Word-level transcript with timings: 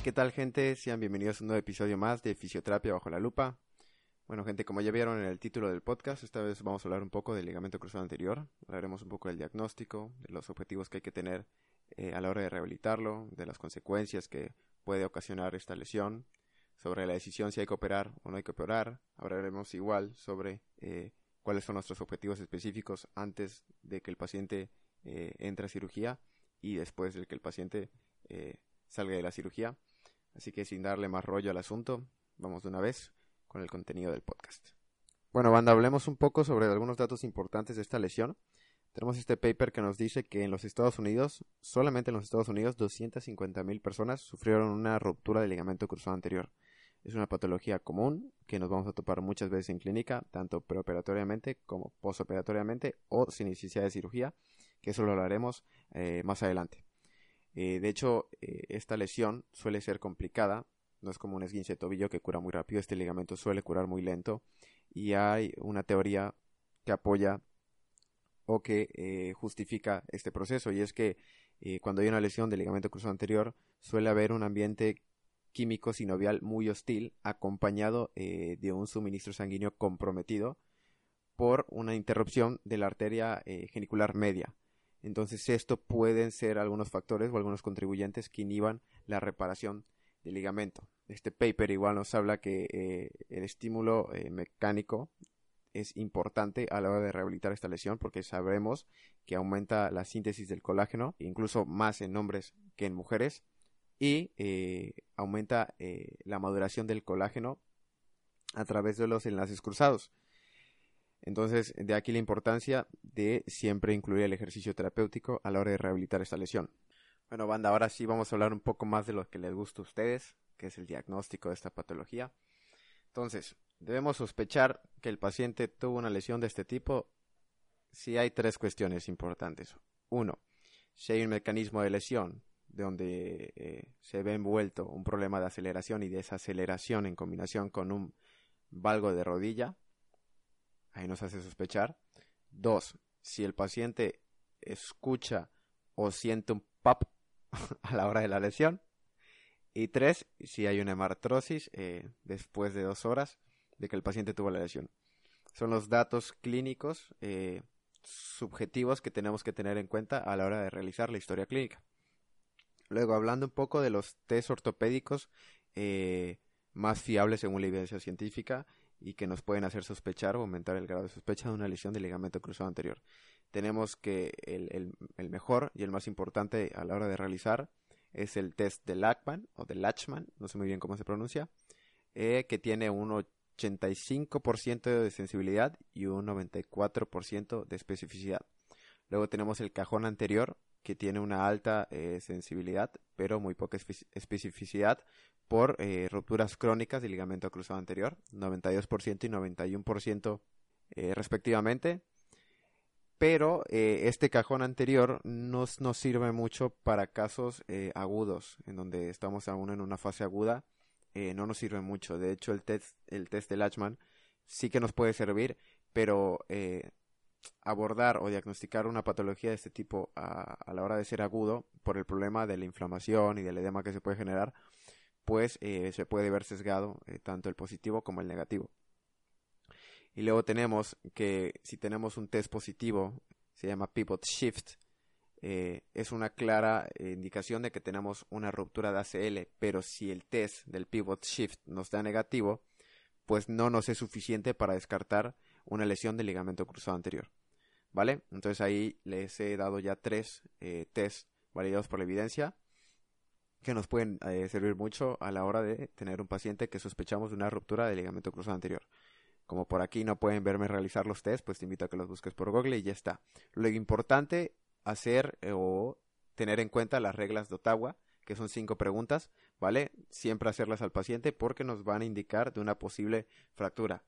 Hey, 0.00 0.04
¿qué 0.04 0.12
tal 0.12 0.32
gente? 0.32 0.76
Sean 0.76 0.98
bienvenidos 0.98 1.40
a 1.40 1.44
un 1.44 1.48
nuevo 1.48 1.58
episodio 1.58 1.98
más 1.98 2.22
de 2.22 2.34
Fisioterapia 2.34 2.94
bajo 2.94 3.10
la 3.10 3.20
lupa. 3.20 3.58
Bueno 4.26 4.46
gente, 4.46 4.64
como 4.64 4.80
ya 4.80 4.90
vieron 4.90 5.18
en 5.18 5.26
el 5.26 5.38
título 5.38 5.68
del 5.68 5.82
podcast, 5.82 6.24
esta 6.24 6.40
vez 6.40 6.62
vamos 6.62 6.82
a 6.82 6.88
hablar 6.88 7.02
un 7.02 7.10
poco 7.10 7.34
del 7.34 7.44
ligamento 7.44 7.78
cruzado 7.78 8.00
anterior. 8.00 8.48
Hablaremos 8.66 9.02
un 9.02 9.10
poco 9.10 9.28
del 9.28 9.36
diagnóstico, 9.36 10.14
de 10.20 10.32
los 10.32 10.48
objetivos 10.48 10.88
que 10.88 10.96
hay 10.96 11.00
que 11.02 11.12
tener 11.12 11.44
eh, 11.98 12.14
a 12.14 12.22
la 12.22 12.30
hora 12.30 12.40
de 12.40 12.48
rehabilitarlo, 12.48 13.28
de 13.32 13.44
las 13.44 13.58
consecuencias 13.58 14.26
que 14.26 14.54
puede 14.84 15.04
ocasionar 15.04 15.54
esta 15.54 15.76
lesión, 15.76 16.24
sobre 16.78 17.06
la 17.06 17.12
decisión 17.12 17.52
si 17.52 17.60
hay 17.60 17.66
que 17.66 17.74
operar 17.74 18.10
o 18.22 18.30
no 18.30 18.38
hay 18.38 18.42
que 18.42 18.52
operar. 18.52 19.02
Hablaremos 19.18 19.74
igual 19.74 20.14
sobre 20.16 20.62
eh, 20.78 21.12
cuáles 21.42 21.64
son 21.64 21.74
nuestros 21.74 22.00
objetivos 22.00 22.40
específicos 22.40 23.06
antes 23.14 23.66
de 23.82 24.00
que 24.00 24.10
el 24.10 24.16
paciente 24.16 24.70
eh, 25.04 25.34
entre 25.38 25.66
a 25.66 25.68
cirugía 25.68 26.20
y 26.62 26.76
después 26.76 27.12
de 27.12 27.26
que 27.26 27.34
el 27.34 27.42
paciente 27.42 27.90
salga 28.88 29.14
de 29.14 29.22
la 29.22 29.30
cirugía. 29.32 29.76
Así 30.34 30.52
que 30.52 30.64
sin 30.64 30.82
darle 30.82 31.08
más 31.08 31.24
rollo 31.24 31.50
al 31.50 31.56
asunto, 31.56 32.06
vamos 32.36 32.62
de 32.62 32.68
una 32.68 32.80
vez 32.80 33.12
con 33.48 33.62
el 33.62 33.70
contenido 33.70 34.12
del 34.12 34.22
podcast. 34.22 34.70
Bueno, 35.32 35.50
banda, 35.50 35.72
hablemos 35.72 36.08
un 36.08 36.16
poco 36.16 36.44
sobre 36.44 36.66
algunos 36.66 36.96
datos 36.96 37.24
importantes 37.24 37.76
de 37.76 37.82
esta 37.82 37.98
lesión. 37.98 38.36
Tenemos 38.92 39.16
este 39.16 39.36
paper 39.36 39.70
que 39.72 39.80
nos 39.80 39.98
dice 39.98 40.24
que 40.24 40.42
en 40.42 40.50
los 40.50 40.64
Estados 40.64 40.98
Unidos, 40.98 41.44
solamente 41.60 42.10
en 42.10 42.16
los 42.16 42.24
Estados 42.24 42.48
Unidos, 42.48 42.76
250.000 42.76 43.80
personas 43.80 44.20
sufrieron 44.20 44.68
una 44.70 44.98
ruptura 44.98 45.40
del 45.40 45.50
ligamento 45.50 45.86
cruzado 45.86 46.14
anterior. 46.14 46.50
Es 47.04 47.14
una 47.14 47.28
patología 47.28 47.78
común 47.78 48.32
que 48.46 48.58
nos 48.58 48.68
vamos 48.68 48.86
a 48.88 48.92
topar 48.92 49.20
muchas 49.20 49.48
veces 49.48 49.70
en 49.70 49.78
clínica, 49.78 50.22
tanto 50.32 50.60
preoperatoriamente 50.60 51.60
como 51.64 51.94
postoperatoriamente 52.00 52.96
o 53.08 53.30
sin 53.30 53.48
necesidad 53.48 53.84
de 53.84 53.90
cirugía, 53.90 54.34
que 54.82 54.90
eso 54.90 55.04
lo 55.04 55.12
hablaremos 55.12 55.64
eh, 55.92 56.22
más 56.24 56.42
adelante. 56.42 56.84
Eh, 57.54 57.80
de 57.80 57.88
hecho, 57.88 58.28
eh, 58.40 58.64
esta 58.68 58.96
lesión 58.96 59.44
suele 59.52 59.80
ser 59.80 59.98
complicada, 59.98 60.66
no 61.00 61.10
es 61.10 61.18
como 61.18 61.36
un 61.36 61.42
esguince 61.42 61.72
de 61.74 61.76
tobillo 61.76 62.08
que 62.08 62.20
cura 62.20 62.40
muy 62.40 62.52
rápido, 62.52 62.80
este 62.80 62.96
ligamento 62.96 63.36
suele 63.36 63.62
curar 63.62 63.86
muy 63.86 64.02
lento. 64.02 64.42
Y 64.90 65.14
hay 65.14 65.52
una 65.58 65.82
teoría 65.82 66.34
que 66.84 66.92
apoya 66.92 67.40
o 68.46 68.62
que 68.62 68.88
eh, 68.94 69.32
justifica 69.34 70.04
este 70.08 70.32
proceso. 70.32 70.72
Y 70.72 70.80
es 70.80 70.92
que 70.92 71.16
cuando 71.82 72.00
hay 72.00 72.08
una 72.08 72.22
lesión 72.22 72.48
del 72.48 72.60
ligamento 72.60 72.90
cruzado 72.90 73.10
anterior 73.10 73.54
suele 73.80 74.08
haber 74.08 74.32
un 74.32 74.42
ambiente 74.42 75.02
químico 75.52 75.92
sinovial 75.92 76.40
muy 76.40 76.70
hostil 76.70 77.12
acompañado 77.22 78.12
de 78.16 78.72
un 78.72 78.86
suministro 78.86 79.34
sanguíneo 79.34 79.76
comprometido 79.76 80.58
por 81.36 81.66
una 81.68 81.94
interrupción 81.94 82.60
de 82.64 82.78
la 82.78 82.86
arteria 82.86 83.42
genicular 83.70 84.14
media 84.14 84.54
entonces 85.02 85.48
esto 85.48 85.76
pueden 85.78 86.30
ser 86.30 86.58
algunos 86.58 86.90
factores 86.90 87.30
o 87.32 87.36
algunos 87.36 87.62
contribuyentes 87.62 88.28
que 88.28 88.42
inhiban 88.42 88.82
la 89.06 89.20
reparación 89.20 89.84
del 90.22 90.34
ligamento. 90.34 90.86
Este 91.08 91.30
paper 91.32 91.70
igual 91.70 91.96
nos 91.96 92.14
habla 92.14 92.38
que 92.38 92.68
eh, 92.72 93.10
el 93.28 93.42
estímulo 93.42 94.10
eh, 94.14 94.30
mecánico 94.30 95.10
es 95.72 95.96
importante 95.96 96.66
a 96.70 96.80
la 96.80 96.90
hora 96.90 97.00
de 97.00 97.12
rehabilitar 97.12 97.52
esta 97.52 97.68
lesión 97.68 97.98
porque 97.98 98.22
sabemos 98.22 98.86
que 99.24 99.36
aumenta 99.36 99.90
la 99.90 100.04
síntesis 100.04 100.48
del 100.48 100.62
colágeno, 100.62 101.14
incluso 101.18 101.64
más 101.64 102.00
en 102.00 102.16
hombres 102.16 102.54
que 102.76 102.86
en 102.86 102.94
mujeres, 102.94 103.44
y 103.98 104.32
eh, 104.36 104.94
aumenta 105.16 105.74
la 106.24 106.38
maduración 106.38 106.86
del 106.86 107.04
colágeno 107.04 107.60
a 108.54 108.64
través 108.64 108.96
de 108.96 109.06
los 109.06 109.26
enlaces 109.26 109.60
cruzados. 109.60 110.10
Entonces, 111.22 111.72
de 111.76 111.94
aquí 111.94 112.12
la 112.12 112.18
importancia 112.18 112.86
de 113.02 113.44
siempre 113.46 113.92
incluir 113.92 114.24
el 114.24 114.32
ejercicio 114.32 114.74
terapéutico 114.74 115.40
a 115.44 115.50
la 115.50 115.60
hora 115.60 115.72
de 115.72 115.78
rehabilitar 115.78 116.22
esta 116.22 116.36
lesión. 116.36 116.70
Bueno, 117.28 117.46
banda, 117.46 117.68
ahora 117.68 117.88
sí 117.88 118.06
vamos 118.06 118.32
a 118.32 118.36
hablar 118.36 118.52
un 118.52 118.60
poco 118.60 118.86
más 118.86 119.06
de 119.06 119.12
lo 119.12 119.28
que 119.28 119.38
les 119.38 119.54
gusta 119.54 119.82
a 119.82 119.84
ustedes, 119.84 120.36
que 120.56 120.68
es 120.68 120.78
el 120.78 120.86
diagnóstico 120.86 121.48
de 121.48 121.54
esta 121.54 121.70
patología. 121.70 122.32
Entonces, 123.06 123.56
debemos 123.78 124.16
sospechar 124.16 124.82
que 125.00 125.08
el 125.08 125.18
paciente 125.18 125.68
tuvo 125.68 125.98
una 125.98 126.10
lesión 126.10 126.40
de 126.40 126.46
este 126.46 126.64
tipo 126.64 127.10
si 127.92 128.16
hay 128.16 128.30
tres 128.30 128.58
cuestiones 128.58 129.08
importantes. 129.08 129.76
Uno, 130.08 130.38
si 130.94 131.12
hay 131.12 131.22
un 131.22 131.30
mecanismo 131.30 131.82
de 131.82 131.90
lesión 131.90 132.42
donde 132.68 133.52
eh, 133.56 133.92
se 134.00 134.22
ve 134.22 134.34
envuelto 134.34 134.86
un 134.86 135.02
problema 135.02 135.40
de 135.40 135.46
aceleración 135.46 136.02
y 136.02 136.08
desaceleración 136.08 137.06
en 137.06 137.16
combinación 137.16 137.68
con 137.68 137.90
un 137.90 138.14
valgo 138.70 139.12
de 139.12 139.24
rodilla, 139.24 139.76
ahí 140.92 141.08
nos 141.08 141.22
hace 141.22 141.40
sospechar. 141.40 141.96
Dos, 142.50 142.94
si 143.22 143.44
el 143.44 143.54
paciente 143.54 144.20
escucha 144.60 145.50
o 145.94 146.10
siente 146.10 146.52
un 146.52 146.64
pop 146.82 147.02
a 147.82 147.94
la 147.94 148.06
hora 148.06 148.20
de 148.20 148.28
la 148.28 148.40
lesión. 148.40 148.80
Y 149.72 149.88
tres, 149.88 150.26
si 150.40 150.66
hay 150.66 150.80
una 150.80 150.92
hemartrosis 150.92 151.70
eh, 151.72 152.10
después 152.24 152.74
de 152.74 152.82
dos 152.82 153.04
horas 153.04 153.38
de 153.78 153.88
que 153.88 153.96
el 153.96 154.02
paciente 154.02 154.34
tuvo 154.34 154.50
la 154.50 154.58
lesión. 154.58 154.90
Son 155.54 155.70
los 155.70 155.88
datos 155.88 156.32
clínicos 156.32 157.08
eh, 157.20 157.62
subjetivos 158.02 159.00
que 159.00 159.10
tenemos 159.10 159.44
que 159.44 159.52
tener 159.52 159.78
en 159.78 159.86
cuenta 159.86 160.18
a 160.18 160.36
la 160.36 160.46
hora 160.46 160.62
de 160.62 160.70
realizar 160.70 161.10
la 161.10 161.18
historia 161.18 161.46
clínica. 161.46 161.82
Luego, 162.88 163.14
hablando 163.14 163.46
un 163.46 163.52
poco 163.52 163.80
de 163.80 163.90
los 163.90 164.16
test 164.26 164.50
ortopédicos 164.50 165.28
eh, 165.76 166.38
más 166.72 167.00
fiables 167.00 167.40
según 167.40 167.60
la 167.60 167.68
evidencia 167.68 168.00
científica, 168.00 168.66
y 169.00 169.14
que 169.14 169.26
nos 169.26 169.42
pueden 169.42 169.64
hacer 169.64 169.84
sospechar 169.84 170.36
o 170.36 170.40
aumentar 170.40 170.76
el 170.76 170.86
grado 170.86 171.04
de 171.04 171.08
sospecha 171.08 171.48
de 171.48 171.54
una 171.54 171.68
lesión 171.68 171.92
del 171.92 172.02
ligamento 172.02 172.40
cruzado 172.40 172.68
anterior. 172.68 173.00
Tenemos 173.50 173.96
que 173.96 174.32
el, 174.42 174.94
el, 175.16 175.30
mejor 175.30 175.72
y 175.74 175.82
el 175.82 175.90
más 175.90 176.06
importante 176.06 176.70
a 176.74 176.84
la 176.84 176.94
hora 176.94 177.08
de 177.08 177.16
realizar 177.16 177.70
es 178.12 178.36
el 178.36 178.54
test 178.54 178.84
de 178.86 178.94
Lachman 178.94 179.48
o 179.54 179.64
de 179.64 179.74
Lachman, 179.74 180.28
no 180.38 180.48
sé 180.48 180.58
muy 180.58 180.66
bien 180.66 180.78
cómo 180.78 180.96
se 180.96 181.04
pronuncia, 181.04 181.48
eh, 182.14 182.46
que 182.48 182.58
tiene 182.58 182.90
un 182.90 183.10
85% 183.10 185.02
de 185.02 185.10
sensibilidad 185.10 185.76
y 185.94 186.06
un 186.06 186.26
94% 186.26 187.66
de 187.66 187.76
especificidad. 187.76 188.40
Luego 189.08 189.28
tenemos 189.28 189.60
el 189.60 189.72
cajón 189.72 190.04
anterior, 190.04 190.56
que 190.82 190.94
tiene 190.94 191.20
una 191.20 191.46
alta 191.46 191.88
eh, 191.90 192.20
sensibilidad, 192.20 192.90
pero 193.16 193.40
muy 193.40 193.54
poca 193.54 193.78
especificidad 194.12 194.98
por 195.48 195.76
eh, 195.78 196.08
rupturas 196.10 196.56
crónicas 196.56 197.02
del 197.02 197.10
ligamento 197.10 197.50
cruzado 197.50 197.78
anterior, 197.78 198.16
92% 198.32 199.24
y 199.24 199.28
91% 199.28 200.40
eh, 200.92 201.14
respectivamente. 201.14 202.00
Pero 203.18 203.64
este 203.68 204.30
cajón 204.30 204.62
anterior 204.62 205.20
no 205.24 205.66
nos 205.80 205.98
sirve 205.98 206.32
mucho 206.32 206.70
para 206.70 207.06
casos 207.06 207.62
agudos, 207.94 208.56
en 208.64 208.76
donde 208.76 209.10
estamos 209.10 209.46
aún 209.46 209.68
en 209.68 209.82
una 209.82 209.98
fase 209.98 210.24
aguda, 210.24 210.64
no 211.14 211.46
nos 211.46 211.58
sirve 211.58 211.82
mucho. 211.82 212.16
De 212.16 212.32
hecho, 212.32 212.52
el 212.52 212.62
test, 212.62 212.96
el 213.08 213.28
test 213.28 213.50
de 213.50 213.58
Lachman 213.58 213.98
sí 214.46 214.70
que 214.70 214.80
nos 214.80 214.94
puede 214.94 215.12
servir, 215.12 215.58
pero 215.92 216.38
abordar 217.62 218.18
o 218.18 218.28
diagnosticar 218.28 218.86
una 218.86 219.04
patología 219.04 219.50
de 219.50 219.56
este 219.56 219.70
tipo 219.70 220.10
a, 220.16 220.56
la 220.72 220.82
hora 220.82 220.96
de 220.96 221.04
ser 221.04 221.22
agudo 221.22 221.66
por 221.82 221.98
el 221.98 222.04
problema 222.04 222.46
de 222.46 222.56
la 222.56 222.64
inflamación 222.64 223.38
y 223.38 223.42
del 223.42 223.58
edema 223.58 223.82
que 223.82 223.92
se 223.92 224.00
puede 224.00 224.16
generar, 224.16 224.52
pues 225.24 225.58
eh, 225.60 225.92
se 225.92 226.06
puede 226.06 226.30
ver 226.30 226.44
sesgado 226.44 227.00
eh, 227.06 227.18
tanto 227.18 227.48
el 227.48 227.54
positivo 227.54 228.02
como 228.02 228.20
el 228.20 228.28
negativo. 228.28 228.70
Y 230.14 230.22
luego 230.22 230.44
tenemos 230.44 230.96
que 231.14 231.54
si 231.62 231.76
tenemos 231.76 232.16
un 232.16 232.28
test 232.28 232.50
positivo, 232.50 233.20
se 233.54 233.68
llama 233.68 233.86
pivot 233.86 234.24
shift, 234.24 234.72
eh, 235.42 235.82
es 235.94 236.12
una 236.12 236.30
clara 236.30 236.88
indicación 236.98 237.62
de 237.62 237.70
que 237.70 237.80
tenemos 237.80 238.26
una 238.28 238.50
ruptura 238.50 238.92
de 238.92 238.98
ACL, 238.98 239.48
pero 239.58 239.80
si 239.82 240.10
el 240.10 240.24
test 240.24 240.66
del 240.66 240.86
pivot 240.86 241.24
shift 241.24 241.60
nos 241.66 241.90
da 241.90 242.02
negativo, 242.02 242.62
pues 243.24 243.48
no 243.48 243.70
nos 243.70 243.88
es 243.88 243.98
suficiente 243.98 244.54
para 244.54 244.74
descartar 244.74 245.36
una 245.70 245.86
lesión 245.86 246.18
del 246.18 246.26
ligamento 246.26 246.66
cruzado 246.66 246.96
anterior. 246.96 247.30
¿Vale? 247.92 248.20
Entonces 248.30 248.60
ahí 248.60 249.00
les 249.02 249.40
he 249.40 249.56
dado 249.56 249.80
ya 249.80 249.96
tres 249.96 250.42
eh, 250.60 250.86
test 250.92 251.28
validados 251.54 251.88
por 251.88 251.98
la 251.98 252.04
evidencia 252.04 252.54
que 253.62 253.74
nos 253.74 253.86
pueden 253.88 254.18
eh, 254.26 254.48
servir 254.48 254.74
mucho 254.74 255.16
a 255.20 255.30
la 255.30 255.44
hora 255.44 255.62
de 255.62 255.88
tener 255.88 256.20
un 256.20 256.28
paciente 256.28 256.68
que 256.68 256.78
sospechamos 256.78 257.30
de 257.30 257.36
una 257.36 257.50
ruptura 257.50 257.86
del 257.88 257.96
ligamento 257.96 258.32
cruzado 258.32 258.54
anterior. 258.54 258.82
Como 259.46 259.66
por 259.66 259.82
aquí 259.82 260.04
no 260.04 260.16
pueden 260.16 260.44
verme 260.44 260.68
realizar 260.68 261.06
los 261.06 261.22
test, 261.22 261.44
pues 261.44 261.58
te 261.58 261.64
invito 261.64 261.84
a 261.84 261.88
que 261.88 261.96
los 261.96 262.08
busques 262.08 262.34
por 262.34 262.50
Google 262.50 262.78
y 262.78 262.82
ya 262.82 262.92
está. 262.92 263.20
Lo 263.52 263.68
importante 263.68 264.54
hacer 264.84 265.38
eh, 265.42 265.52
o 265.52 265.98
tener 266.34 266.60
en 266.60 266.68
cuenta 266.68 267.00
las 267.00 267.14
reglas 267.14 267.48
de 267.48 267.56
Ottawa, 267.56 267.96
que 268.24 268.36
son 268.36 268.48
cinco 268.48 268.76
preguntas, 268.76 269.30
¿vale? 269.58 269.90
Siempre 270.08 270.48
hacerlas 270.48 270.82
al 270.82 270.92
paciente 270.92 271.32
porque 271.32 271.64
nos 271.64 271.84
van 271.84 272.02
a 272.02 272.04
indicar 272.04 272.52
de 272.52 272.60
una 272.60 272.78
posible 272.78 273.26
fractura. 273.52 274.04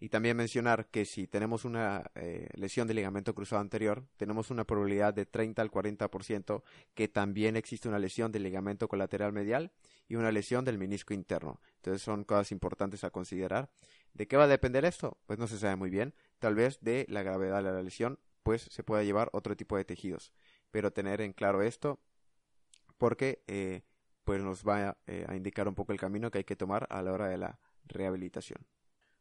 Y 0.00 0.10
también 0.10 0.36
mencionar 0.36 0.86
que 0.86 1.04
si 1.04 1.26
tenemos 1.26 1.64
una 1.64 2.10
eh, 2.14 2.48
lesión 2.54 2.86
de 2.86 2.94
ligamento 2.94 3.34
cruzado 3.34 3.60
anterior, 3.60 4.06
tenemos 4.16 4.50
una 4.50 4.64
probabilidad 4.64 5.12
de 5.12 5.26
30 5.26 5.60
al 5.60 5.70
40% 5.70 6.62
que 6.94 7.08
también 7.08 7.56
existe 7.56 7.88
una 7.88 7.98
lesión 7.98 8.30
del 8.30 8.44
ligamento 8.44 8.86
colateral 8.86 9.32
medial 9.32 9.72
y 10.06 10.14
una 10.14 10.30
lesión 10.30 10.64
del 10.64 10.78
menisco 10.78 11.14
interno. 11.14 11.60
Entonces 11.76 12.00
son 12.02 12.22
cosas 12.22 12.52
importantes 12.52 13.02
a 13.02 13.10
considerar. 13.10 13.70
¿De 14.14 14.28
qué 14.28 14.36
va 14.36 14.44
a 14.44 14.48
depender 14.48 14.84
esto? 14.84 15.18
Pues 15.26 15.38
no 15.38 15.48
se 15.48 15.58
sabe 15.58 15.74
muy 15.74 15.90
bien. 15.90 16.14
Tal 16.38 16.54
vez 16.54 16.78
de 16.80 17.04
la 17.08 17.24
gravedad 17.24 17.56
de 17.56 17.72
la 17.72 17.82
lesión, 17.82 18.20
pues 18.44 18.62
se 18.62 18.84
pueda 18.84 19.02
llevar 19.02 19.30
otro 19.32 19.56
tipo 19.56 19.76
de 19.76 19.84
tejidos. 19.84 20.32
Pero 20.70 20.92
tener 20.92 21.20
en 21.20 21.32
claro 21.32 21.62
esto 21.62 21.98
porque 22.98 23.42
eh, 23.48 23.82
pues 24.22 24.42
nos 24.42 24.62
va 24.62 24.96
eh, 25.06 25.24
a 25.28 25.34
indicar 25.34 25.66
un 25.66 25.74
poco 25.74 25.92
el 25.92 25.98
camino 25.98 26.30
que 26.30 26.38
hay 26.38 26.44
que 26.44 26.56
tomar 26.56 26.86
a 26.90 27.02
la 27.02 27.12
hora 27.12 27.28
de 27.28 27.38
la 27.38 27.58
rehabilitación. 27.86 28.64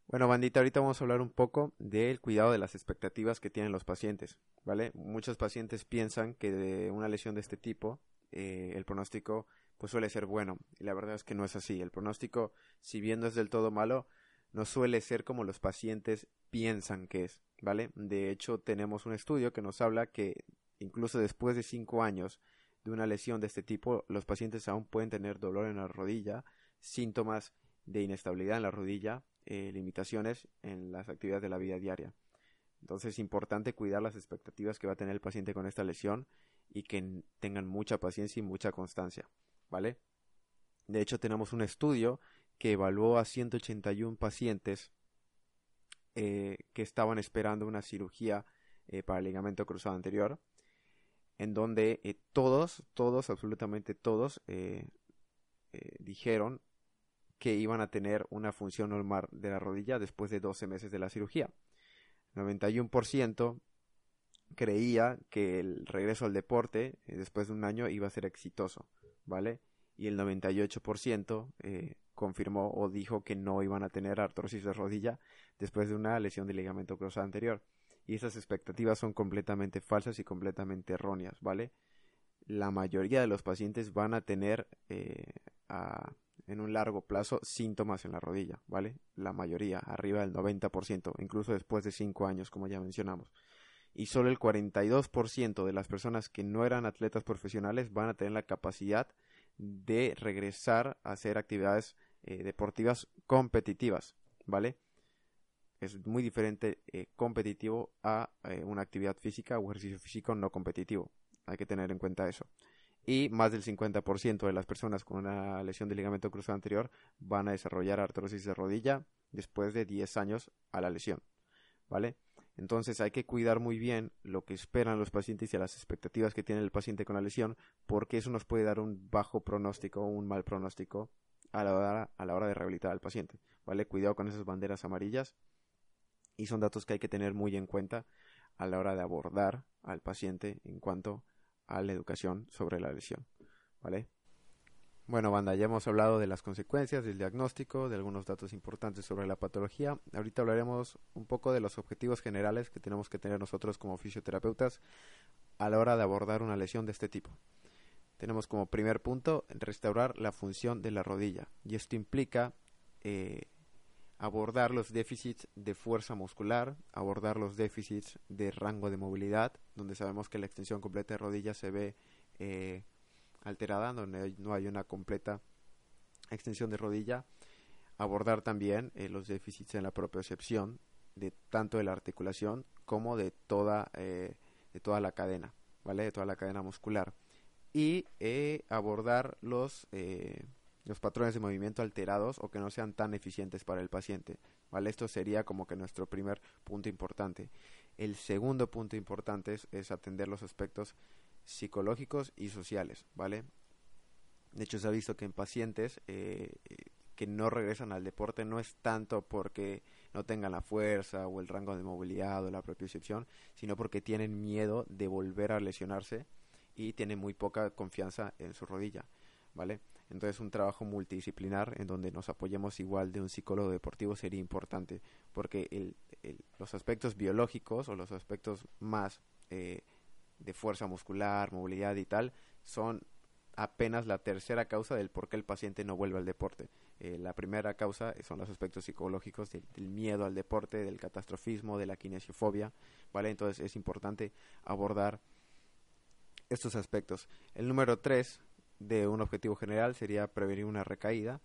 Bueno, 0.10 0.30
bandita, 0.30 0.62
ahorita 0.62 0.80
vamos 0.80 1.02
a 1.02 1.04
hablar 1.04 1.20
un 1.20 1.30
poco 1.30 1.74
del 1.80 2.22
cuidado 2.22 2.54
de 2.54 2.58
las 2.58 2.76
expectativas 2.76 3.42
que 3.42 3.50
tienen 3.50 3.74
los 3.74 3.84
pacientes, 3.84 4.38
¿vale? 4.64 4.92
Muchos 4.94 5.36
pacientes 5.36 5.84
piensan 5.84 6.34
que 6.34 6.50
de 6.50 6.92
una 6.92 7.10
lesión 7.10 7.36
de 7.36 7.42
este 7.42 7.58
tipo 7.58 8.00
eh, 8.32 8.72
el 8.76 8.86
pronóstico 8.86 9.48
pues 9.78 9.92
suele 9.92 10.10
ser 10.10 10.26
bueno 10.26 10.60
y 10.80 10.86
la 10.86 10.94
verdad 10.94 11.16
es 11.16 11.26
que 11.26 11.36
no 11.36 11.44
es 11.44 11.58
así. 11.58 11.82
El 11.82 11.92
pronóstico, 11.92 12.54
si 12.80 13.02
bien 13.02 13.20
no 13.20 13.28
es 13.28 13.36
del 13.36 13.50
todo 13.50 13.70
malo, 13.70 14.08
no 14.54 14.64
suele 14.64 15.02
ser 15.02 15.26
como 15.26 15.44
los 15.44 15.60
pacientes 15.60 16.26
piensan 16.52 17.08
que 17.08 17.26
es, 17.26 17.42
¿vale? 17.62 17.90
De 17.96 18.32
hecho, 18.32 18.60
tenemos 18.62 19.06
un 19.06 19.14
estudio 19.14 19.52
que 19.52 19.62
nos 19.62 19.82
habla 19.82 20.08
que 20.08 20.46
incluso 20.80 21.20
después 21.20 21.58
de 21.58 21.64
cinco 21.64 22.02
años 22.02 22.40
de 22.86 22.92
una 22.92 23.08
lesión 23.08 23.42
de 23.42 23.48
este 23.48 23.62
tipo, 23.62 24.06
los 24.08 24.24
pacientes 24.24 24.70
aún 24.70 24.86
pueden 24.86 25.10
tener 25.10 25.38
dolor 25.38 25.68
en 25.68 25.76
la 25.76 25.90
rodilla, 25.90 26.46
síntomas 26.80 27.52
de 27.86 28.04
inestabilidad 28.04 28.56
en 28.56 28.64
la 28.64 28.72
rodilla, 28.72 29.24
eh, 29.50 29.72
limitaciones 29.74 30.46
en 30.62 30.92
las 30.92 31.08
actividades 31.08 31.42
de 31.42 31.48
la 31.48 31.58
vida 31.58 31.80
diaria. 31.80 32.14
Entonces 32.82 33.14
es 33.14 33.20
importante 33.20 33.74
cuidar 33.74 34.02
las 34.02 34.18
expectativas 34.18 34.78
que 34.78 34.88
va 34.88 34.94
a 34.94 34.98
tener 34.98 35.14
el 35.14 35.22
paciente 35.22 35.54
con 35.54 35.66
esta 35.66 35.86
lesión 35.86 36.28
y 36.68 36.84
que 36.84 37.24
tengan 37.40 37.66
mucha 37.66 37.98
paciencia 37.98 38.42
y 38.42 38.44
mucha 38.44 38.74
constancia, 38.74 39.30
¿vale? 39.70 40.00
De 40.88 41.00
hecho, 41.00 41.18
tenemos 41.18 41.54
un 41.54 41.62
estudio 41.62 42.20
que 42.58 42.74
evaluó 42.74 43.18
a 43.18 43.24
181 43.24 44.18
pacientes 44.18 44.92
eh, 46.16 46.58
que 46.74 46.82
estaban 46.82 47.18
esperando 47.18 47.68
una 47.68 47.82
cirugía 47.82 48.46
eh, 48.90 49.02
para 49.02 49.20
el 49.20 49.26
ligamento 49.26 49.66
cruzado 49.66 49.96
anterior, 49.96 50.42
en 51.38 51.54
donde 51.54 52.20
todos, 52.34 52.84
todos, 52.94 53.30
absolutamente 53.30 53.96
todos, 53.96 54.42
dijeron 56.00 56.60
que 57.40 57.56
iban 57.56 57.82
a 57.82 57.88
tener 57.88 58.26
una 58.30 58.52
función 58.52 58.90
normal 58.90 59.28
de 59.32 59.50
la 59.50 59.60
rodilla 59.60 60.00
después 60.00 60.32
de 60.32 60.40
12 60.40 60.68
meses 60.68 60.92
de 60.92 61.00
la 61.00 61.10
cirugía. 61.10 61.50
91% 62.36 63.60
creía 64.56 65.18
que 65.30 65.60
el 65.60 65.86
regreso 65.86 66.26
al 66.26 66.34
deporte 66.34 66.96
después 67.06 67.48
de 67.48 67.54
un 67.54 67.64
año 67.64 67.88
iba 67.90 68.08
a 68.08 68.12
ser 68.12 68.26
exitoso, 68.26 68.88
¿vale? 69.26 69.60
Y 69.98 70.08
el 70.08 70.18
98% 70.18 71.54
eh, 71.64 71.96
confirmó 72.14 72.72
o 72.74 72.90
dijo 72.90 73.24
que 73.24 73.36
no 73.36 73.62
iban 73.64 73.84
a 73.84 73.90
tener 73.90 74.20
artrosis 74.20 74.64
de 74.64 74.74
rodilla 74.74 75.20
después 75.60 75.90
de 75.90 75.96
una 75.96 76.20
lesión 76.20 76.48
de 76.48 76.54
ligamento 76.54 76.98
cruzado 76.98 77.26
anterior. 77.26 77.62
Y 78.06 78.16
esas 78.16 78.36
expectativas 78.36 79.00
son 79.00 79.14
completamente 79.14 79.82
falsas 79.82 80.18
y 80.20 80.24
completamente 80.24 80.94
erróneas, 80.94 81.40
¿vale? 81.42 81.72
La 82.46 82.72
mayoría 82.72 83.20
de 83.20 83.28
los 83.28 83.42
pacientes 83.42 83.92
van 83.92 84.14
a 84.14 84.22
tener 84.22 84.68
eh, 84.88 85.34
en 86.48 86.62
un 86.62 86.74
largo 86.74 87.02
plazo 87.02 87.40
síntomas 87.44 88.06
en 88.06 88.14
la 88.14 88.20
rodilla, 88.20 88.62
¿vale? 88.68 88.96
La 89.16 89.34
mayoría, 89.34 89.80
arriba 89.80 90.22
del 90.22 90.34
90%, 90.34 91.14
incluso 91.20 91.54
después 91.54 91.84
de 91.84 91.92
5 91.92 92.26
años, 92.26 92.50
como 92.50 92.68
ya 92.68 92.80
mencionamos. 92.80 93.32
Y 93.94 94.06
solo 94.08 94.30
el 94.30 94.40
42% 94.40 95.66
de 95.66 95.74
las 95.74 95.88
personas 95.88 96.30
que 96.30 96.44
no 96.44 96.66
eran 96.66 96.86
atletas 96.86 97.24
profesionales 97.24 97.92
van 97.92 98.10
a 98.10 98.14
tener 98.14 98.32
la 98.32 98.44
capacidad 98.44 99.08
de 99.58 100.14
regresar 100.18 100.98
a 101.04 101.12
hacer 101.12 101.38
actividades 101.38 101.96
eh, 102.24 102.44
deportivas 102.44 103.08
competitivas, 103.26 104.16
¿vale? 104.46 104.78
Es 105.80 106.06
muy 106.06 106.24
diferente 106.24 106.80
eh, 106.88 107.08
competitivo 107.16 107.92
a 108.04 108.30
eh, 108.44 108.64
una 108.64 108.82
actividad 108.82 109.18
física 109.18 109.60
o 109.60 109.72
ejercicio 109.72 110.00
físico 110.00 110.34
no 110.34 110.50
competitivo. 110.52 111.12
Hay 111.46 111.58
que 111.58 111.66
tener 111.66 111.92
en 111.92 112.00
cuenta 112.00 112.28
eso. 112.28 112.46
Y 113.10 113.30
más 113.30 113.54
del 113.54 113.64
50% 113.64 114.46
de 114.46 114.54
las 114.54 114.66
personas 114.66 115.06
con 115.06 115.20
una 115.20 115.64
lesión 115.64 115.88
de 115.88 115.96
ligamento 115.96 116.30
cruzado 116.30 116.56
anterior 116.56 116.92
van 117.20 117.48
a 117.48 117.52
desarrollar 117.52 118.02
artrosis 118.02 118.44
de 118.44 118.54
rodilla 118.54 119.06
después 119.32 119.74
de 119.74 119.86
10 119.86 120.18
años 120.18 120.52
a 120.74 120.82
la 120.82 120.90
lesión, 120.90 121.24
¿vale? 121.88 122.18
Entonces 122.58 123.00
hay 123.00 123.12
que 123.12 123.26
cuidar 123.26 123.62
muy 123.62 123.80
bien 123.80 124.12
lo 124.24 124.44
que 124.44 124.54
esperan 124.54 125.00
los 125.00 125.10
pacientes 125.10 125.54
y 125.54 125.58
las 125.58 125.76
expectativas 125.76 126.34
que 126.34 126.44
tiene 126.44 126.62
el 126.62 126.72
paciente 126.72 127.06
con 127.06 127.16
la 127.16 127.22
lesión, 127.22 127.56
porque 127.86 128.18
eso 128.18 128.30
nos 128.30 128.44
puede 128.44 128.66
dar 128.66 128.80
un 128.80 129.10
bajo 129.10 129.42
pronóstico 129.42 130.02
o 130.02 130.08
un 130.08 130.28
mal 130.28 130.44
pronóstico 130.44 131.10
a 131.54 131.64
la 131.64 131.76
hora, 131.76 132.12
a 132.18 132.26
la 132.26 132.36
hora 132.36 132.48
de 132.48 132.56
rehabilitar 132.56 132.92
al 132.92 133.00
paciente. 133.00 133.40
¿Vale? 133.66 133.86
Cuidado 133.86 134.16
con 134.16 134.28
esas 134.28 134.44
banderas 134.44 134.84
amarillas. 134.84 135.36
Y 136.36 136.48
son 136.48 136.60
datos 136.60 136.86
que 136.86 136.94
hay 136.94 137.00
que 137.00 137.08
tener 137.08 137.34
muy 137.34 137.56
en 137.56 137.68
cuenta 137.68 138.06
a 138.58 138.68
la 138.68 138.80
hora 138.80 138.96
de 138.96 139.02
abordar 139.02 139.64
al 139.84 140.02
paciente 140.02 140.60
en 140.64 140.80
cuanto 140.80 141.24
a 141.36 141.37
la 141.70 141.92
educación 141.92 142.48
sobre 142.50 142.80
la 142.80 142.92
lesión. 142.92 143.26
¿Vale? 143.82 144.08
Bueno, 145.08 145.32
banda, 145.32 145.56
ya 145.56 145.66
hemos 145.66 145.88
hablado 145.88 146.20
de 146.20 146.28
las 146.28 146.42
consecuencias, 146.42 147.06
del 147.06 147.18
diagnóstico, 147.18 147.88
de 147.88 147.96
algunos 147.96 148.26
datos 148.26 148.52
importantes 148.52 149.06
sobre 149.06 149.26
la 149.26 149.38
patología. 149.38 149.98
Ahorita 150.12 150.42
hablaremos 150.42 151.00
un 151.14 151.26
poco 151.26 151.54
de 151.54 151.62
los 151.62 151.78
objetivos 151.78 152.22
generales 152.22 152.70
que 152.70 152.82
tenemos 152.82 153.10
que 153.10 153.18
tener 153.18 153.40
nosotros 153.40 153.78
como 153.78 153.98
fisioterapeutas 153.98 154.82
a 155.60 155.70
la 155.70 155.80
hora 155.80 155.96
de 155.96 156.04
abordar 156.04 156.44
una 156.44 156.58
lesión 156.58 156.86
de 156.86 156.92
este 156.92 157.08
tipo. 157.08 157.30
Tenemos 158.18 158.48
como 158.48 158.66
primer 158.66 159.02
punto 159.02 159.46
restaurar 159.48 160.18
la 160.18 160.34
función 160.34 160.82
de 160.82 160.92
la 160.92 161.04
rodilla 161.04 161.48
y 161.64 161.76
esto 161.76 161.96
implica 161.96 162.54
eh, 163.02 163.44
abordar 164.20 164.72
los 164.72 164.92
déficits 164.92 165.48
de 165.56 165.76
fuerza 165.76 166.16
muscular, 166.16 166.76
abordar 166.92 167.38
los 167.38 167.56
déficits 167.56 168.20
de 168.30 168.52
rango 168.52 168.90
de 168.90 168.98
movilidad, 168.98 169.54
donde 169.76 169.96
sabemos 169.96 170.28
que 170.30 170.40
la 170.40 170.48
extensión 170.48 170.82
completa 170.82 171.14
de 171.14 171.20
rodilla 171.20 171.54
se 171.54 171.72
ve 171.72 171.96
eh, 172.40 172.84
alterada, 173.44 173.94
donde 173.94 174.34
no 174.38 174.54
hay 174.54 174.68
una 174.68 174.84
completa 174.84 175.42
extensión 176.32 176.70
de 176.70 176.78
rodilla. 176.78 177.26
Abordar 178.00 178.42
también 178.42 178.92
eh, 178.96 179.10
los 179.10 179.28
déficits 179.28 179.76
en 179.76 179.84
la 179.84 179.92
propiocepción 179.92 180.80
de 181.16 181.32
tanto 181.50 181.78
de 181.78 181.84
la 181.84 181.94
articulación 181.94 182.66
como 182.86 183.18
de 183.18 183.32
toda, 183.32 183.90
eh, 183.94 184.36
de 184.74 184.80
toda 184.80 185.00
la 185.00 185.12
cadena, 185.12 185.54
¿vale? 185.84 186.04
De 186.04 186.12
toda 186.12 186.26
la 186.26 186.36
cadena 186.36 186.62
muscular. 186.62 187.14
Y 187.74 188.06
abordar 188.70 189.38
los, 189.42 189.88
los 190.88 191.00
patrones 191.02 191.34
de 191.34 191.42
movimiento 191.42 191.82
alterados 191.82 192.38
o 192.40 192.50
que 192.50 192.60
no 192.60 192.70
sean 192.70 192.94
tan 192.94 193.14
eficientes 193.14 193.66
para 193.66 193.82
el 193.82 193.90
paciente, 193.90 194.38
¿vale? 194.72 194.90
Esto 194.90 195.08
sería 195.08 195.44
como 195.44 195.68
que 195.68 195.76
nuestro 195.76 196.08
primer 196.08 196.42
punto 196.64 196.88
importante. 196.88 197.50
El 197.98 198.16
segundo 198.16 198.72
punto 198.72 198.96
importante 198.96 199.58
es 199.72 199.92
atender 199.92 200.30
los 200.30 200.44
aspectos 200.44 200.96
psicológicos 201.44 202.32
y 202.38 202.50
sociales, 202.50 203.06
¿vale? 203.16 203.44
De 204.54 204.64
hecho, 204.64 204.80
se 204.80 204.88
ha 204.88 204.92
visto 204.92 205.18
que 205.18 205.26
en 205.26 205.34
pacientes 205.34 206.00
eh, 206.08 206.52
que 207.16 207.28
no 207.28 207.50
regresan 207.50 207.92
al 207.92 208.06
deporte 208.06 208.46
no 208.46 208.60
es 208.60 208.76
tanto 208.82 209.24
porque 209.24 209.84
no 210.14 210.24
tengan 210.24 210.54
la 210.54 210.62
fuerza 210.62 211.28
o 211.28 211.42
el 211.42 211.50
rango 211.50 211.76
de 211.76 211.84
movilidad 211.84 212.46
o 212.46 212.52
la 212.52 212.62
propiocepción, 212.62 213.28
sino 213.56 213.76
porque 213.76 214.02
tienen 214.02 214.42
miedo 214.42 214.86
de 214.88 215.08
volver 215.08 215.52
a 215.52 215.60
lesionarse 215.60 216.26
y 216.76 216.94
tienen 216.94 217.20
muy 217.20 217.34
poca 217.34 217.72
confianza 217.72 218.34
en 218.40 218.54
su 218.54 218.66
rodilla, 218.66 219.04
¿vale? 219.54 219.82
Entonces 220.10 220.40
un 220.40 220.52
trabajo 220.52 220.86
multidisciplinar 220.86 221.76
en 221.80 221.88
donde 221.88 222.12
nos 222.12 222.30
apoyemos 222.30 222.80
igual 222.80 223.12
de 223.12 223.22
un 223.22 223.30
psicólogo 223.30 223.72
deportivo 223.72 224.16
sería 224.16 224.40
importante 224.40 225.02
porque 225.34 225.68
el, 225.72 225.96
los 226.60 226.74
aspectos 226.74 227.18
biológicos 227.18 227.90
o 227.90 227.96
los 227.96 228.12
aspectos 228.12 228.68
más 228.80 229.22
eh, 229.50 229.82
de 230.40 230.54
fuerza 230.54 230.88
muscular, 230.88 231.52
movilidad 231.52 231.96
y 231.96 232.06
tal, 232.06 232.34
son 232.64 233.02
apenas 233.56 234.06
la 234.06 234.20
tercera 234.20 234.66
causa 234.66 234.96
del 234.96 235.10
por 235.10 235.28
qué 235.28 235.36
el 235.36 235.44
paciente 235.44 235.84
no 235.84 235.98
vuelve 235.98 236.20
al 236.20 236.26
deporte. 236.26 236.70
Eh, 237.00 237.18
la 237.18 237.34
primera 237.34 237.74
causa 237.74 238.14
son 238.24 238.40
los 238.40 238.50
aspectos 238.50 238.86
psicológicos 238.86 239.50
del, 239.52 239.88
miedo 239.88 240.26
al 240.26 240.36
deporte, 240.36 240.78
del 240.78 241.00
catastrofismo, 241.00 241.78
de 241.78 241.88
la 241.88 241.98
kinesiofobia, 241.98 242.72
¿vale? 243.12 243.32
Entonces 243.32 243.64
es 243.66 243.76
importante 243.76 244.32
abordar 244.64 245.20
estos 246.50 246.76
aspectos. 246.76 247.28
El 247.56 247.68
número 247.68 248.00
tres 248.00 248.40
de 248.80 249.08
un 249.08 249.22
objetivo 249.22 249.56
general 249.56 249.96
sería 249.96 250.28
prevenir 250.28 250.66
una 250.66 250.84
recaída. 250.84 251.42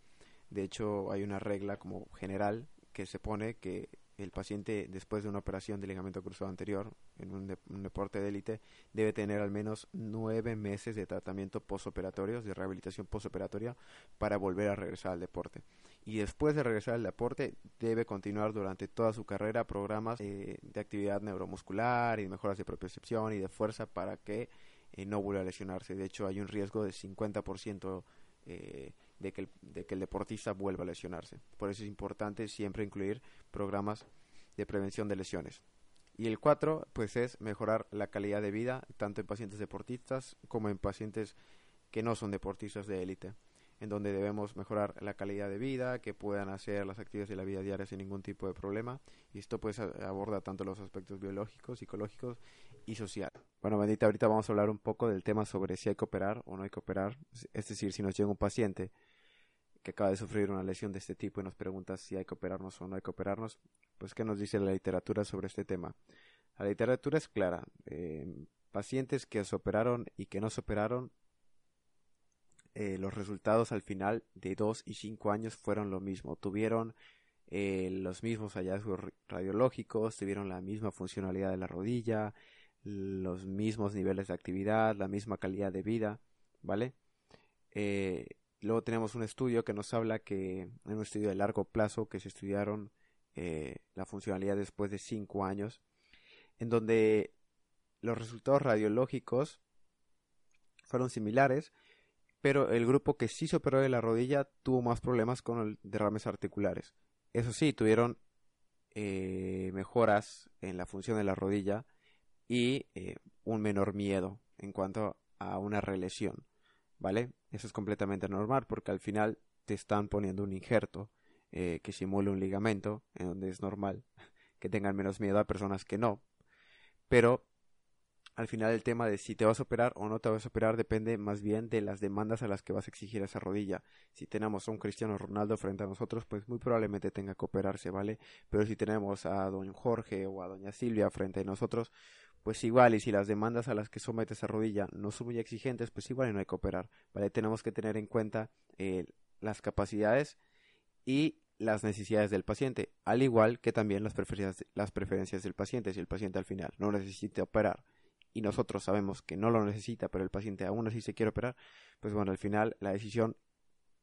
De 0.51 0.63
hecho, 0.63 1.11
hay 1.13 1.23
una 1.23 1.39
regla 1.39 1.79
como 1.79 2.11
general 2.13 2.69
que 2.93 3.07
se 3.07 3.19
pone 3.19 3.55
que 3.55 3.89
el 4.19 4.31
paciente 4.31 4.87
después 4.91 5.23
de 5.23 5.29
una 5.29 5.39
operación 5.39 5.81
de 5.81 5.87
ligamento 5.87 6.23
cruzado 6.23 6.51
anterior 6.51 6.93
en 7.19 7.33
un, 7.33 7.83
deporte 7.83 8.21
de 8.21 8.29
élite 8.29 8.61
debe 8.93 9.13
tener 9.13 9.41
al 9.41 9.51
menos 9.51 9.89
nueve 9.93 10.57
meses 10.57 10.95
de 10.97 11.07
tratamiento 11.07 11.61
postoperatorio, 11.61 12.43
de 12.43 12.55
rehabilitación 12.55 13.07
postoperatoria 13.07 13.77
para 14.19 14.37
volver 14.37 14.69
a 14.69 14.77
regresar 14.77 15.13
al 15.13 15.21
deporte. 15.21 15.63
Y 16.05 16.19
después 16.19 16.55
de 16.55 16.63
regresar 16.63 16.95
al 16.95 17.03
deporte 17.03 17.55
debe 17.79 18.05
continuar 18.05 18.53
durante 18.53 18.89
toda 18.89 19.13
su 19.13 19.25
carrera 19.25 19.67
programas 19.67 20.21
eh, 20.21 20.59
de 20.63 20.81
actividad 20.81 21.23
neuromuscular 21.23 22.21
y 22.21 22.29
mejoras 22.29 22.59
de 22.59 22.65
propiocepción 22.65 23.33
y 23.33 23.39
de 23.39 23.49
fuerza 23.49 23.87
para 23.87 24.17
que 24.17 24.49
eh, 24.93 25.07
no 25.07 25.21
vuelva 25.21 25.43
a 25.43 25.45
lesionarse. 25.45 25.95
De 25.95 26.05
hecho 26.05 26.27
hay 26.27 26.41
un 26.41 26.49
riesgo 26.49 26.85
de 26.85 26.91
50% 26.91 28.05
eh, 28.47 28.93
de 29.19 29.33
que, 29.33 29.43
el, 29.43 29.49
de 29.61 29.87
que 29.87 29.95
el 29.95 30.01
deportista 30.01 30.53
vuelva 30.53 30.85
a 30.85 30.87
lesionarse. 30.87 31.41
Por 31.57 31.71
eso 31.71 31.83
es 31.83 31.89
importante 31.89 32.49
siempre 32.49 32.85
incluir 32.85 33.23
programas 33.51 34.07
de 34.57 34.67
prevención 34.67 35.09
de 35.09 35.17
lesiones. 35.17 35.63
Y 36.17 36.27
el 36.27 36.39
cuatro, 36.39 36.87
pues 36.93 37.17
es 37.17 37.41
mejorar 37.41 37.87
la 37.91 38.09
calidad 38.09 38.43
de 38.43 38.51
vida, 38.51 38.87
tanto 38.97 39.21
en 39.21 39.27
pacientes 39.27 39.59
deportistas 39.59 40.37
como 40.49 40.69
en 40.69 40.79
pacientes 40.79 41.37
que 41.91 42.03
no 42.03 42.15
son 42.15 42.31
deportistas 42.31 42.87
de 42.87 43.03
élite. 43.03 43.35
En 43.83 43.89
donde 43.89 44.13
debemos 44.13 44.55
mejorar 44.55 44.95
la 45.03 45.15
calidad 45.15 45.49
de 45.49 45.59
vida, 45.59 45.99
que 45.99 46.15
puedan 46.15 46.49
hacer 46.51 46.87
las 46.87 47.01
actividades 47.01 47.29
de 47.29 47.35
la 47.35 47.43
vida 47.43 47.63
diaria 47.63 47.85
sin 47.85 47.99
ningún 47.99 48.23
tipo 48.23 48.47
de 48.47 48.55
problema. 48.55 49.01
Y 49.35 49.41
esto 49.41 49.61
pues 49.61 49.81
aborda 49.81 50.41
tanto 50.41 50.63
los 50.63 50.79
aspectos 50.79 51.19
biológicos, 51.19 51.81
psicológicos 51.81 52.39
y 52.87 52.95
sociales. 52.95 53.43
Bueno, 53.61 53.79
bendita, 53.79 54.07
ahorita 54.07 54.29
vamos 54.29 54.49
a 54.49 54.53
hablar 54.53 54.71
un 54.71 54.79
poco 54.79 55.09
del 55.09 55.25
tema 55.25 55.45
sobre 55.45 55.77
si 55.77 55.89
hay 55.89 55.97
que 55.97 56.05
operar 56.05 56.43
o 56.45 56.57
no 56.57 56.63
hay 56.63 56.71
que 56.71 56.79
operar. 56.79 57.19
Es 57.53 57.67
decir, 57.67 57.93
si 57.93 58.05
nos 58.05 58.17
llega 58.17 58.31
un 58.31 58.37
paciente 58.37 58.93
que 59.83 59.91
acaba 59.91 60.11
de 60.11 60.17
sufrir 60.17 60.49
una 60.53 60.63
lesión 60.63 60.93
de 60.93 61.01
este 61.01 61.17
tipo 61.17 61.41
y 61.41 61.45
nos 61.45 61.57
pregunta 61.57 61.97
si 61.97 62.15
hay 62.15 62.25
que 62.25 62.35
operarnos 62.35 62.81
o 62.81 62.87
no 62.87 62.95
hay 62.95 63.03
que 63.03 63.11
operarnos, 63.11 63.59
pues 63.99 64.15
qué 64.15 64.25
nos 64.25 64.39
dice 64.39 64.61
la 64.61 64.71
literatura 64.71 65.25
sobre 65.25 65.49
este 65.49 65.65
tema. 65.65 65.93
La 66.57 66.67
literatura 66.67 67.19
es 67.19 67.29
clara. 67.29 67.65
Eh, 67.87 68.47
pacientes 68.71 69.27
que 69.27 69.43
se 69.43 69.57
operaron 69.57 70.07
y 70.17 70.27
que 70.27 70.41
no 70.41 70.51
se 70.51 70.61
operaron 70.61 71.11
eh, 72.75 72.97
los 72.99 73.13
resultados 73.13 73.71
al 73.73 73.83
final 73.83 74.25
de 74.35 74.55
2 74.55 74.83
y 74.87 74.95
5 74.95 75.31
años 75.31 75.57
fueron 75.57 75.91
lo 75.91 76.01
mismo. 76.01 76.37
Tuvieron 76.37 76.95
eh, 77.49 77.91
los 77.93 78.23
mismos 78.23 78.55
hallazgos 78.55 79.01
radiológicos, 79.29 80.17
tuvieron 80.17 80.49
la 80.49 80.61
misma 80.63 80.91
funcionalidad 80.91 81.51
de 81.51 81.59
la 81.59 81.67
rodilla, 81.67 82.35
los 82.83 83.47
mismos 83.47 83.95
niveles 83.95 84.29
de 84.29 84.35
actividad, 84.35 84.97
la 84.97 85.09
misma 85.09 85.37
calidad 85.37 85.73
de 85.73 85.83
vida, 85.83 86.21
¿vale? 86.63 86.95
Eh, 87.73 88.27
luego 88.61 88.83
tenemos 88.83 89.15
un 89.15 89.23
estudio 89.23 89.65
que 89.65 89.75
nos 89.75 89.93
habla 89.93 90.19
que, 90.19 90.63
en 90.63 90.73
un 90.85 91.03
estudio 91.03 91.29
de 91.29 91.35
largo 91.35 91.65
plazo, 91.65 92.09
que 92.09 92.21
se 92.21 92.29
estudiaron 92.29 92.91
la 93.95 94.05
funcionalidad 94.05 94.57
después 94.57 94.91
de 94.91 94.99
5 94.99 95.47
años, 95.47 95.81
en 96.59 96.69
donde 96.69 97.33
los 98.03 98.19
resultados 98.19 98.61
radiológicos 98.61 99.59
fueron 100.85 101.09
similares, 101.09 101.73
pero 102.43 102.71
el 102.71 102.85
grupo 102.85 103.17
que 103.17 103.29
sí 103.29 103.47
se 103.47 103.57
operó 103.57 103.81
de 103.81 103.89
la 103.89 104.01
rodilla 104.01 104.45
tuvo 104.63 104.83
más 104.83 105.01
problemas 105.01 105.41
con 105.41 105.79
derrames 105.83 106.27
articulares. 106.27 106.93
Eso 107.33 107.53
sí, 107.53 107.73
tuvieron 107.73 108.19
eh, 108.95 109.71
mejoras 109.73 110.51
en 110.61 110.77
la 110.77 110.85
función 110.85 111.17
de 111.17 111.25
la 111.25 111.37
rodilla 111.37 111.87
y 112.49 112.89
eh, 112.95 113.15
un 113.45 113.63
menor 113.63 113.95
miedo 113.95 114.41
en 114.59 114.73
cuanto 114.73 115.17
a 115.39 115.59
una 115.59 115.81
relesión, 115.81 116.45
¿vale? 116.99 117.31
Eso 117.51 117.69
es 117.69 117.73
completamente 117.73 118.29
normal 118.29 118.67
porque 118.67 118.91
al 118.91 119.01
final 119.01 119.39
te 119.65 119.75
están 119.75 120.09
poniendo 120.09 120.43
un 120.43 120.53
injerto 120.53 121.11
eh, 121.53 121.81
que 121.83 121.93
simule 121.93 122.31
un 122.31 122.41
ligamento, 122.41 123.05
en 123.15 123.29
donde 123.29 123.51
es 123.51 123.63
normal 123.63 124.05
que 124.59 124.69
tengan 124.69 124.97
menos 124.97 125.21
miedo 125.21 125.39
a 125.39 125.47
personas 125.47 125.85
que 125.85 125.97
no. 125.97 126.21
Pero 127.09 127.47
al 128.35 128.49
final 128.49 128.73
el 128.73 128.83
tema 128.83 129.09
de 129.09 129.19
si 129.19 129.35
te 129.35 129.45
vas 129.45 129.61
a 129.61 129.65
operar 129.65 129.93
o 129.95 130.09
no 130.09 130.19
te 130.19 130.29
vas 130.31 130.45
a 130.45 130.49
operar 130.49 130.77
depende 130.77 131.19
más 131.19 131.43
bien 131.43 131.69
de 131.69 131.83
las 131.83 132.01
demandas 132.01 132.43
a 132.43 132.49
las 132.49 132.63
que 132.63 132.73
vas 132.73 132.89
a 132.89 132.91
exigir 132.91 133.23
esa 133.23 133.39
rodilla. 133.39 133.83
Si 134.13 134.27
tenemos 134.27 134.67
a 134.69 134.71
un 134.71 134.79
Cristiano 134.79 135.19
Ronaldo 135.19 135.57
frente 135.57 135.85
a 135.85 135.87
nosotros, 135.87 136.25
pues 136.25 136.49
muy 136.49 136.59
probablemente 136.59 137.11
tenga 137.11 137.35
que 137.35 137.45
operarse, 137.45 137.91
¿vale? 137.91 138.19
Pero 138.49 138.65
si 138.65 138.75
tenemos 138.77 139.27
a 139.27 139.51
don 139.51 139.73
Jorge 139.73 140.27
o 140.27 140.43
a 140.43 140.49
doña 140.49 140.73
Silvia 140.73 141.11
frente 141.11 141.41
a 141.41 141.45
nosotros, 141.45 141.93
pues 142.43 142.65
igual, 142.65 142.95
y 142.95 143.01
si 143.01 143.13
las 143.13 143.29
demandas 143.29 143.69
a 143.69 143.75
las 143.75 143.89
que 143.89 144.01
somete 144.01 144.35
esa 144.35 144.47
rodilla 144.47 144.89
no 144.93 145.11
son 145.11 145.29
muy 145.29 145.39
exigentes, 145.39 145.91
pues 145.91 146.11
igual 146.11 146.33
no 146.33 146.39
hay 146.39 146.47
que 146.47 146.55
operar, 146.55 146.89
¿vale? 147.13 147.31
Tenemos 147.31 147.63
que 147.63 147.71
tener 147.71 147.97
en 147.97 148.07
cuenta 148.07 148.51
eh, 148.79 149.05
las 149.41 149.61
capacidades 149.61 150.39
y 151.05 151.39
las 151.59 151.85
necesidades 151.85 152.31
del 152.31 152.45
paciente, 152.45 152.93
al 153.05 153.23
igual 153.23 153.61
que 153.61 153.73
también 153.73 154.03
las 154.03 154.15
preferencias, 154.15 154.67
las 154.75 154.91
preferencias 154.91 155.43
del 155.43 155.55
paciente, 155.55 155.93
si 155.93 156.01
el 156.01 156.07
paciente 156.07 156.39
al 156.39 156.45
final 156.45 156.73
no 156.79 156.91
necesita 156.91 157.43
operar 157.43 157.85
y 158.33 158.41
nosotros 158.41 158.85
sabemos 158.85 159.23
que 159.23 159.37
no 159.37 159.51
lo 159.51 159.65
necesita, 159.65 160.09
pero 160.09 160.25
el 160.25 160.31
paciente 160.31 160.65
aún 160.65 160.87
así 160.87 161.01
se 161.01 161.15
quiere 161.15 161.31
operar, 161.31 161.57
pues 162.01 162.15
bueno, 162.15 162.31
al 162.33 162.39
final 162.39 162.77
la 162.81 162.93
decisión 162.93 163.37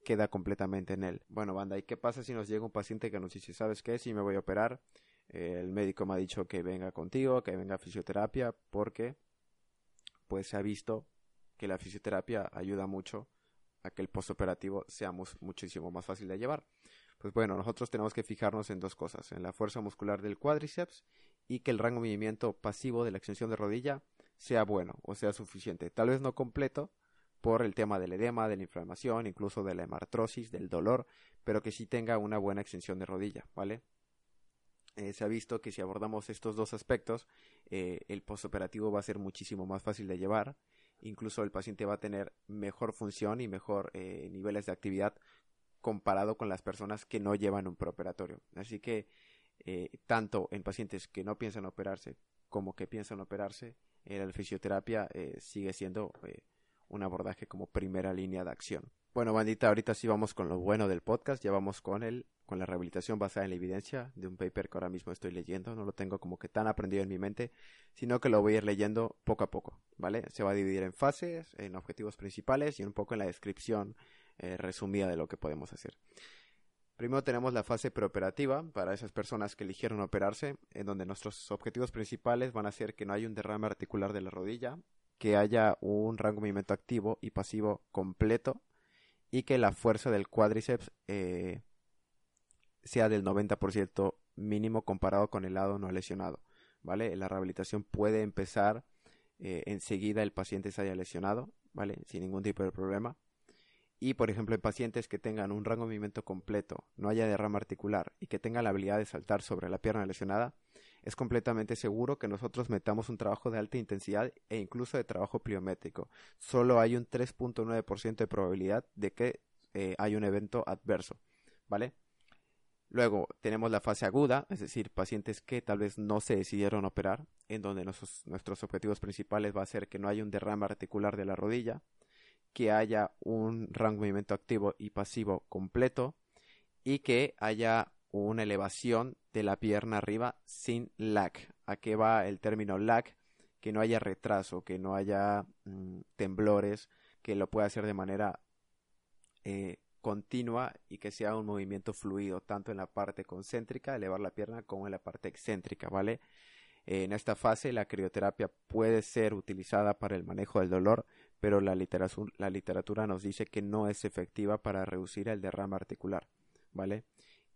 queda 0.04 0.28
completamente 0.28 0.94
en 0.94 1.04
él. 1.04 1.22
Bueno, 1.28 1.54
banda, 1.54 1.78
¿y 1.78 1.84
qué 1.84 1.98
pasa 1.98 2.24
si 2.24 2.34
nos 2.34 2.48
llega 2.48 2.66
un 2.66 2.72
paciente 2.72 3.12
que 3.12 3.20
nos 3.20 3.34
dice, 3.34 3.54
¿sabes 3.54 3.84
qué? 3.84 3.98
Si 4.00 4.14
me 4.14 4.22
voy 4.22 4.36
a 4.36 4.40
operar, 4.40 4.82
el 5.30 5.72
médico 5.72 6.06
me 6.06 6.14
ha 6.14 6.18
dicho 6.18 6.48
que 6.48 6.64
venga 6.64 6.92
contigo, 6.92 7.44
que 7.44 7.56
venga 7.56 7.76
a 7.76 7.78
fisioterapia, 7.78 8.56
porque 8.70 9.16
pues 10.28 10.48
se 10.48 10.58
ha 10.58 10.62
visto 10.62 11.06
que 11.58 11.68
la 11.68 11.78
fisioterapia 11.78 12.50
ayuda 12.54 12.88
mucho 12.88 13.28
a 13.84 13.92
que 13.92 14.02
el 14.02 14.08
postoperativo 14.08 14.86
sea 14.88 15.12
muchísimo 15.12 15.92
más 15.92 16.06
fácil 16.06 16.28
de 16.28 16.38
llevar. 16.38 16.64
Pues 17.18 17.34
bueno, 17.34 17.58
nosotros 17.58 17.90
tenemos 17.90 18.14
que 18.14 18.24
fijarnos 18.24 18.70
en 18.70 18.80
dos 18.80 18.96
cosas, 18.96 19.32
en 19.32 19.44
la 19.44 19.52
fuerza 19.52 19.82
muscular 19.82 20.22
del 20.22 20.38
cuádriceps 20.38 21.04
y 21.48 21.60
que 21.60 21.72
el 21.72 21.80
rango 21.80 21.96
de 22.02 22.08
movimiento 22.08 22.54
pasivo 22.54 23.04
de 23.04 23.12
la 23.12 23.18
extensión 23.18 23.50
de 23.50 23.56
rodilla 23.56 24.02
sea 24.40 24.64
bueno 24.64 24.96
o 25.04 25.14
sea 25.14 25.34
suficiente. 25.34 25.92
Tal 25.92 26.10
vez 26.10 26.22
no 26.22 26.34
completo 26.34 26.92
por 27.42 27.62
el 27.62 27.76
tema 27.76 28.00
del 28.00 28.14
edema, 28.14 28.48
de 28.48 28.58
la 28.58 28.64
inflamación, 28.64 29.28
incluso 29.28 29.64
de 29.64 29.76
la 29.76 29.84
hemartrosis, 29.84 30.52
del 30.52 30.70
dolor, 30.70 31.06
pero 31.44 31.62
que 31.62 31.72
sí 31.72 31.86
tenga 31.86 32.18
una 32.18 32.38
buena 32.38 32.62
extensión 32.62 33.00
de 33.00 33.06
rodilla, 33.06 33.46
¿vale? 33.54 33.84
Eh, 34.96 35.14
se 35.14 35.24
ha 35.24 35.28
visto 35.28 35.62
que 35.62 35.72
si 35.72 35.82
abordamos 35.82 36.30
estos 36.30 36.56
dos 36.56 36.74
aspectos, 36.74 37.28
eh, 37.70 38.02
el 38.08 38.22
postoperativo 38.22 38.92
va 38.92 39.00
a 39.00 39.04
ser 39.04 39.20
muchísimo 39.20 39.66
más 39.66 39.84
fácil 39.84 40.08
de 40.08 40.18
llevar, 40.18 40.58
incluso 41.00 41.44
el 41.44 41.52
paciente 41.52 41.86
va 41.86 41.94
a 41.94 42.00
tener 42.00 42.34
mejor 42.48 42.92
función 42.92 43.40
y 43.40 43.48
mejor 43.48 43.92
eh, 43.94 44.28
niveles 44.32 44.66
de 44.66 44.74
actividad 44.74 45.16
comparado 45.80 46.38
con 46.38 46.50
las 46.50 46.62
personas 46.62 47.06
que 47.06 47.22
no 47.22 47.36
llevan 47.36 47.68
un 47.68 47.76
preoperatorio. 47.76 48.42
Así 48.56 48.80
que 48.80 49.08
tanto 50.08 50.48
en 50.52 50.64
pacientes 50.64 51.10
que 51.10 51.24
no 51.26 51.38
piensan 51.38 51.66
operarse 51.66 52.18
como 52.48 52.76
que 52.76 52.88
piensan 52.88 53.20
operarse, 53.20 53.76
eh, 54.06 54.26
la 54.26 54.32
fisioterapia 54.32 55.08
eh, 55.14 55.38
sigue 55.40 55.74
siendo 55.74 56.12
eh, 56.26 56.44
un 56.88 57.04
abordaje 57.04 57.48
como 57.48 57.68
primera 57.68 58.14
línea 58.14 58.44
de 58.44 58.52
acción. 58.52 58.92
Bueno, 59.14 59.34
bandita, 59.34 59.68
ahorita 59.68 59.94
sí 59.94 60.08
vamos 60.08 60.34
con 60.34 60.50
lo 60.50 60.60
bueno 60.60 60.88
del 60.88 61.02
podcast, 61.02 61.44
ya 61.44 61.52
vamos 61.52 61.82
con 61.82 62.04
el, 62.04 62.26
con 62.46 62.60
la 62.60 62.66
rehabilitación 62.66 63.18
basada 63.18 63.46
en 63.46 63.50
la 63.50 63.56
evidencia 63.56 64.12
de 64.16 64.28
un 64.28 64.38
paper 64.38 64.70
que 64.70 64.78
ahora 64.78 64.90
mismo 64.90 65.12
estoy 65.12 65.32
leyendo, 65.32 65.76
no 65.76 65.84
lo 65.84 65.94
tengo 65.94 66.20
como 66.20 66.38
que 66.38 66.48
tan 66.48 66.68
aprendido 66.68 67.04
en 67.04 67.10
mi 67.10 67.18
mente, 67.18 67.52
sino 67.94 68.20
que 68.20 68.30
lo 68.30 68.42
voy 68.42 68.54
a 68.54 68.58
ir 68.58 68.64
leyendo 68.64 69.18
poco 69.24 69.44
a 69.44 69.52
poco, 69.52 69.80
¿vale? 69.98 70.24
Se 70.32 70.44
va 70.44 70.52
a 70.52 70.54
dividir 70.54 70.84
en 70.84 70.94
fases, 70.94 71.56
en 71.58 71.76
objetivos 71.76 72.18
principales 72.18 72.80
y 72.80 72.84
un 72.84 72.94
poco 72.94 73.16
en 73.16 73.20
la 73.20 73.26
descripción 73.26 73.96
resumida 74.38 75.10
de 75.10 75.18
lo 75.18 75.28
que 75.28 75.36
podemos 75.36 75.74
hacer. 75.74 75.98
Primero 77.00 77.24
tenemos 77.24 77.54
la 77.54 77.64
fase 77.64 77.92
preoperativa 77.92 78.62
para 78.74 78.94
esas 78.94 79.14
personas 79.14 79.56
que 79.56 79.64
eligieron 79.64 80.02
operarse, 80.02 80.58
en 80.74 80.86
donde 80.86 81.06
nuestros 81.06 81.50
objetivos 81.50 81.92
principales 81.92 82.52
van 82.52 82.66
a 82.66 82.74
ser 82.74 82.94
que 82.94 83.06
no 83.06 83.14
haya 83.14 83.26
un 83.26 83.36
derrame 83.36 83.68
articular 83.68 84.12
de 84.12 84.20
la 84.20 84.30
rodilla, 84.30 84.78
que 85.18 85.38
haya 85.38 85.78
un 85.80 86.18
rango 86.18 86.36
de 86.36 86.42
movimiento 86.42 86.74
activo 86.74 87.18
y 87.22 87.30
pasivo 87.30 87.86
completo 87.94 88.62
y 89.32 89.44
que 89.44 89.58
la 89.58 89.72
fuerza 89.72 90.12
del 90.12 90.28
cuádriceps 90.28 90.92
eh, 91.08 91.62
sea 92.84 93.08
del 93.08 93.24
90% 93.24 94.16
mínimo 94.36 94.82
comparado 94.82 95.30
con 95.30 95.46
el 95.46 95.54
lado 95.54 95.80
no 95.80 95.90
lesionado. 95.94 96.42
¿Vale? 96.84 97.16
La 97.16 97.30
rehabilitación 97.30 97.86
puede 97.86 98.24
empezar 98.24 98.84
eh, 99.40 99.64
enseguida 99.68 100.22
el 100.22 100.34
paciente 100.34 100.70
se 100.74 100.82
haya 100.82 100.96
lesionado, 100.96 101.50
¿vale? 101.72 102.04
Sin 102.08 102.24
ningún 102.24 102.44
tipo 102.44 102.62
de 102.62 102.74
problema 102.74 103.16
y, 104.00 104.14
por 104.14 104.30
ejemplo, 104.30 104.56
en 104.56 104.62
pacientes 104.62 105.08
que 105.08 105.20
tengan 105.20 105.52
un 105.52 105.66
rango 105.66 105.84
de 105.84 105.88
movimiento 105.88 106.24
completo, 106.24 106.86
no 106.96 107.10
haya 107.10 107.28
derrama 107.28 107.58
articular 107.58 108.14
y 108.20 108.28
que 108.28 108.40
tengan 108.40 108.64
la 108.64 108.70
habilidad 108.70 108.98
de 108.98 109.06
saltar 109.06 109.42
sobre 109.42 109.70
la 109.70 109.78
pierna 109.78 110.06
lesionada, 110.06 110.54
es 111.04 111.16
completamente 111.16 111.76
seguro 111.76 112.18
que 112.18 112.28
nosotros 112.28 112.70
metamos 112.70 113.10
un 113.10 113.18
trabajo 113.18 113.52
de 113.52 113.60
alta 113.60 113.78
intensidad 113.78 114.32
e 114.50 114.58
incluso 114.58 114.98
de 114.98 115.04
trabajo 115.04 115.40
pliométrico. 115.40 116.10
Solo 116.38 116.80
hay 116.80 116.96
un 116.96 117.06
3.9% 117.08 118.16
de 118.16 118.28
probabilidad 118.28 118.86
de 118.96 119.12
que 119.12 119.42
eh, 119.74 119.96
hay 119.98 120.16
un 120.16 120.24
evento 120.24 120.64
adverso, 120.66 121.18
¿vale? 121.68 121.94
Luego 122.90 123.28
tenemos 123.42 123.70
la 123.70 123.82
fase 123.82 124.06
aguda, 124.06 124.48
es 124.50 124.60
decir, 124.60 124.90
pacientes 124.90 125.42
que 125.42 125.62
tal 125.62 125.78
vez 125.78 125.98
no 125.98 126.22
se 126.22 126.36
decidieron 126.36 126.86
operar, 126.86 127.28
en 127.48 127.62
donde 127.62 127.86
nuestros, 127.86 128.26
nuestros 128.26 128.64
objetivos 128.64 129.00
principales 129.00 129.56
va 129.56 129.62
a 129.62 129.68
ser 129.68 129.88
que 129.88 130.00
no 130.00 130.08
haya 130.08 130.24
un 130.24 130.32
derrame 130.32 130.66
articular 130.66 131.16
de 131.16 131.26
la 131.26 131.36
rodilla, 131.36 131.82
que 132.54 132.72
haya 132.72 133.12
un 133.20 133.68
rango 133.72 134.02
de 134.02 134.08
movimiento 134.08 134.34
activo 134.34 134.76
y 134.78 134.90
pasivo 134.92 135.46
completo 135.50 136.16
y 136.84 137.00
que 137.00 137.36
haya 137.38 137.92
una 138.12 138.44
elevación 138.44 139.18
de 139.34 139.44
la 139.44 139.58
pierna 139.58 139.98
arriba 139.98 140.36
sin 140.46 140.92
lag. 140.98 141.34
¿A 141.66 141.76
qué 141.76 141.96
va 141.96 142.28
el 142.28 142.40
término 142.40 142.78
lag? 142.78 143.06
Que 143.62 143.72
no 143.72 143.82
haya 143.82 144.00
retraso, 144.00 144.64
que 144.64 144.80
no 144.80 144.96
haya 144.96 145.46
mm, 145.66 146.02
temblores, 146.16 146.90
que 147.22 147.36
lo 147.36 147.48
pueda 147.48 147.68
hacer 147.68 147.86
de 147.86 147.94
manera 147.94 148.40
eh, 149.44 149.78
continua 150.02 150.74
y 150.88 150.98
que 150.98 151.12
sea 151.12 151.36
un 151.36 151.46
movimiento 151.46 151.94
fluido, 151.94 152.42
tanto 152.42 152.72
en 152.72 152.78
la 152.78 152.88
parte 152.88 153.24
concéntrica, 153.26 153.96
elevar 153.96 154.20
la 154.20 154.32
pierna, 154.32 154.64
como 154.64 154.88
en 154.88 154.92
la 154.92 155.00
parte 155.00 155.28
excéntrica, 155.28 155.90
¿vale? 155.90 156.20
En 156.86 157.14
esta 157.14 157.36
fase 157.36 157.72
la 157.72 157.86
crioterapia 157.86 158.50
puede 158.68 159.02
ser 159.02 159.34
utilizada 159.34 160.00
para 160.00 160.16
el 160.16 160.24
manejo 160.24 160.60
del 160.60 160.70
dolor, 160.70 161.06
pero 161.40 161.62
la 161.62 161.76
literatura, 161.76 162.32
la 162.38 162.50
literatura 162.50 163.08
nos 163.08 163.24
dice 163.24 163.46
que 163.46 163.62
no 163.62 163.88
es 163.88 164.06
efectiva 164.06 164.62
para 164.62 164.86
reducir 164.86 165.30
el 165.30 165.42
derrame 165.42 165.76
articular, 165.76 166.28
¿vale? 166.74 167.04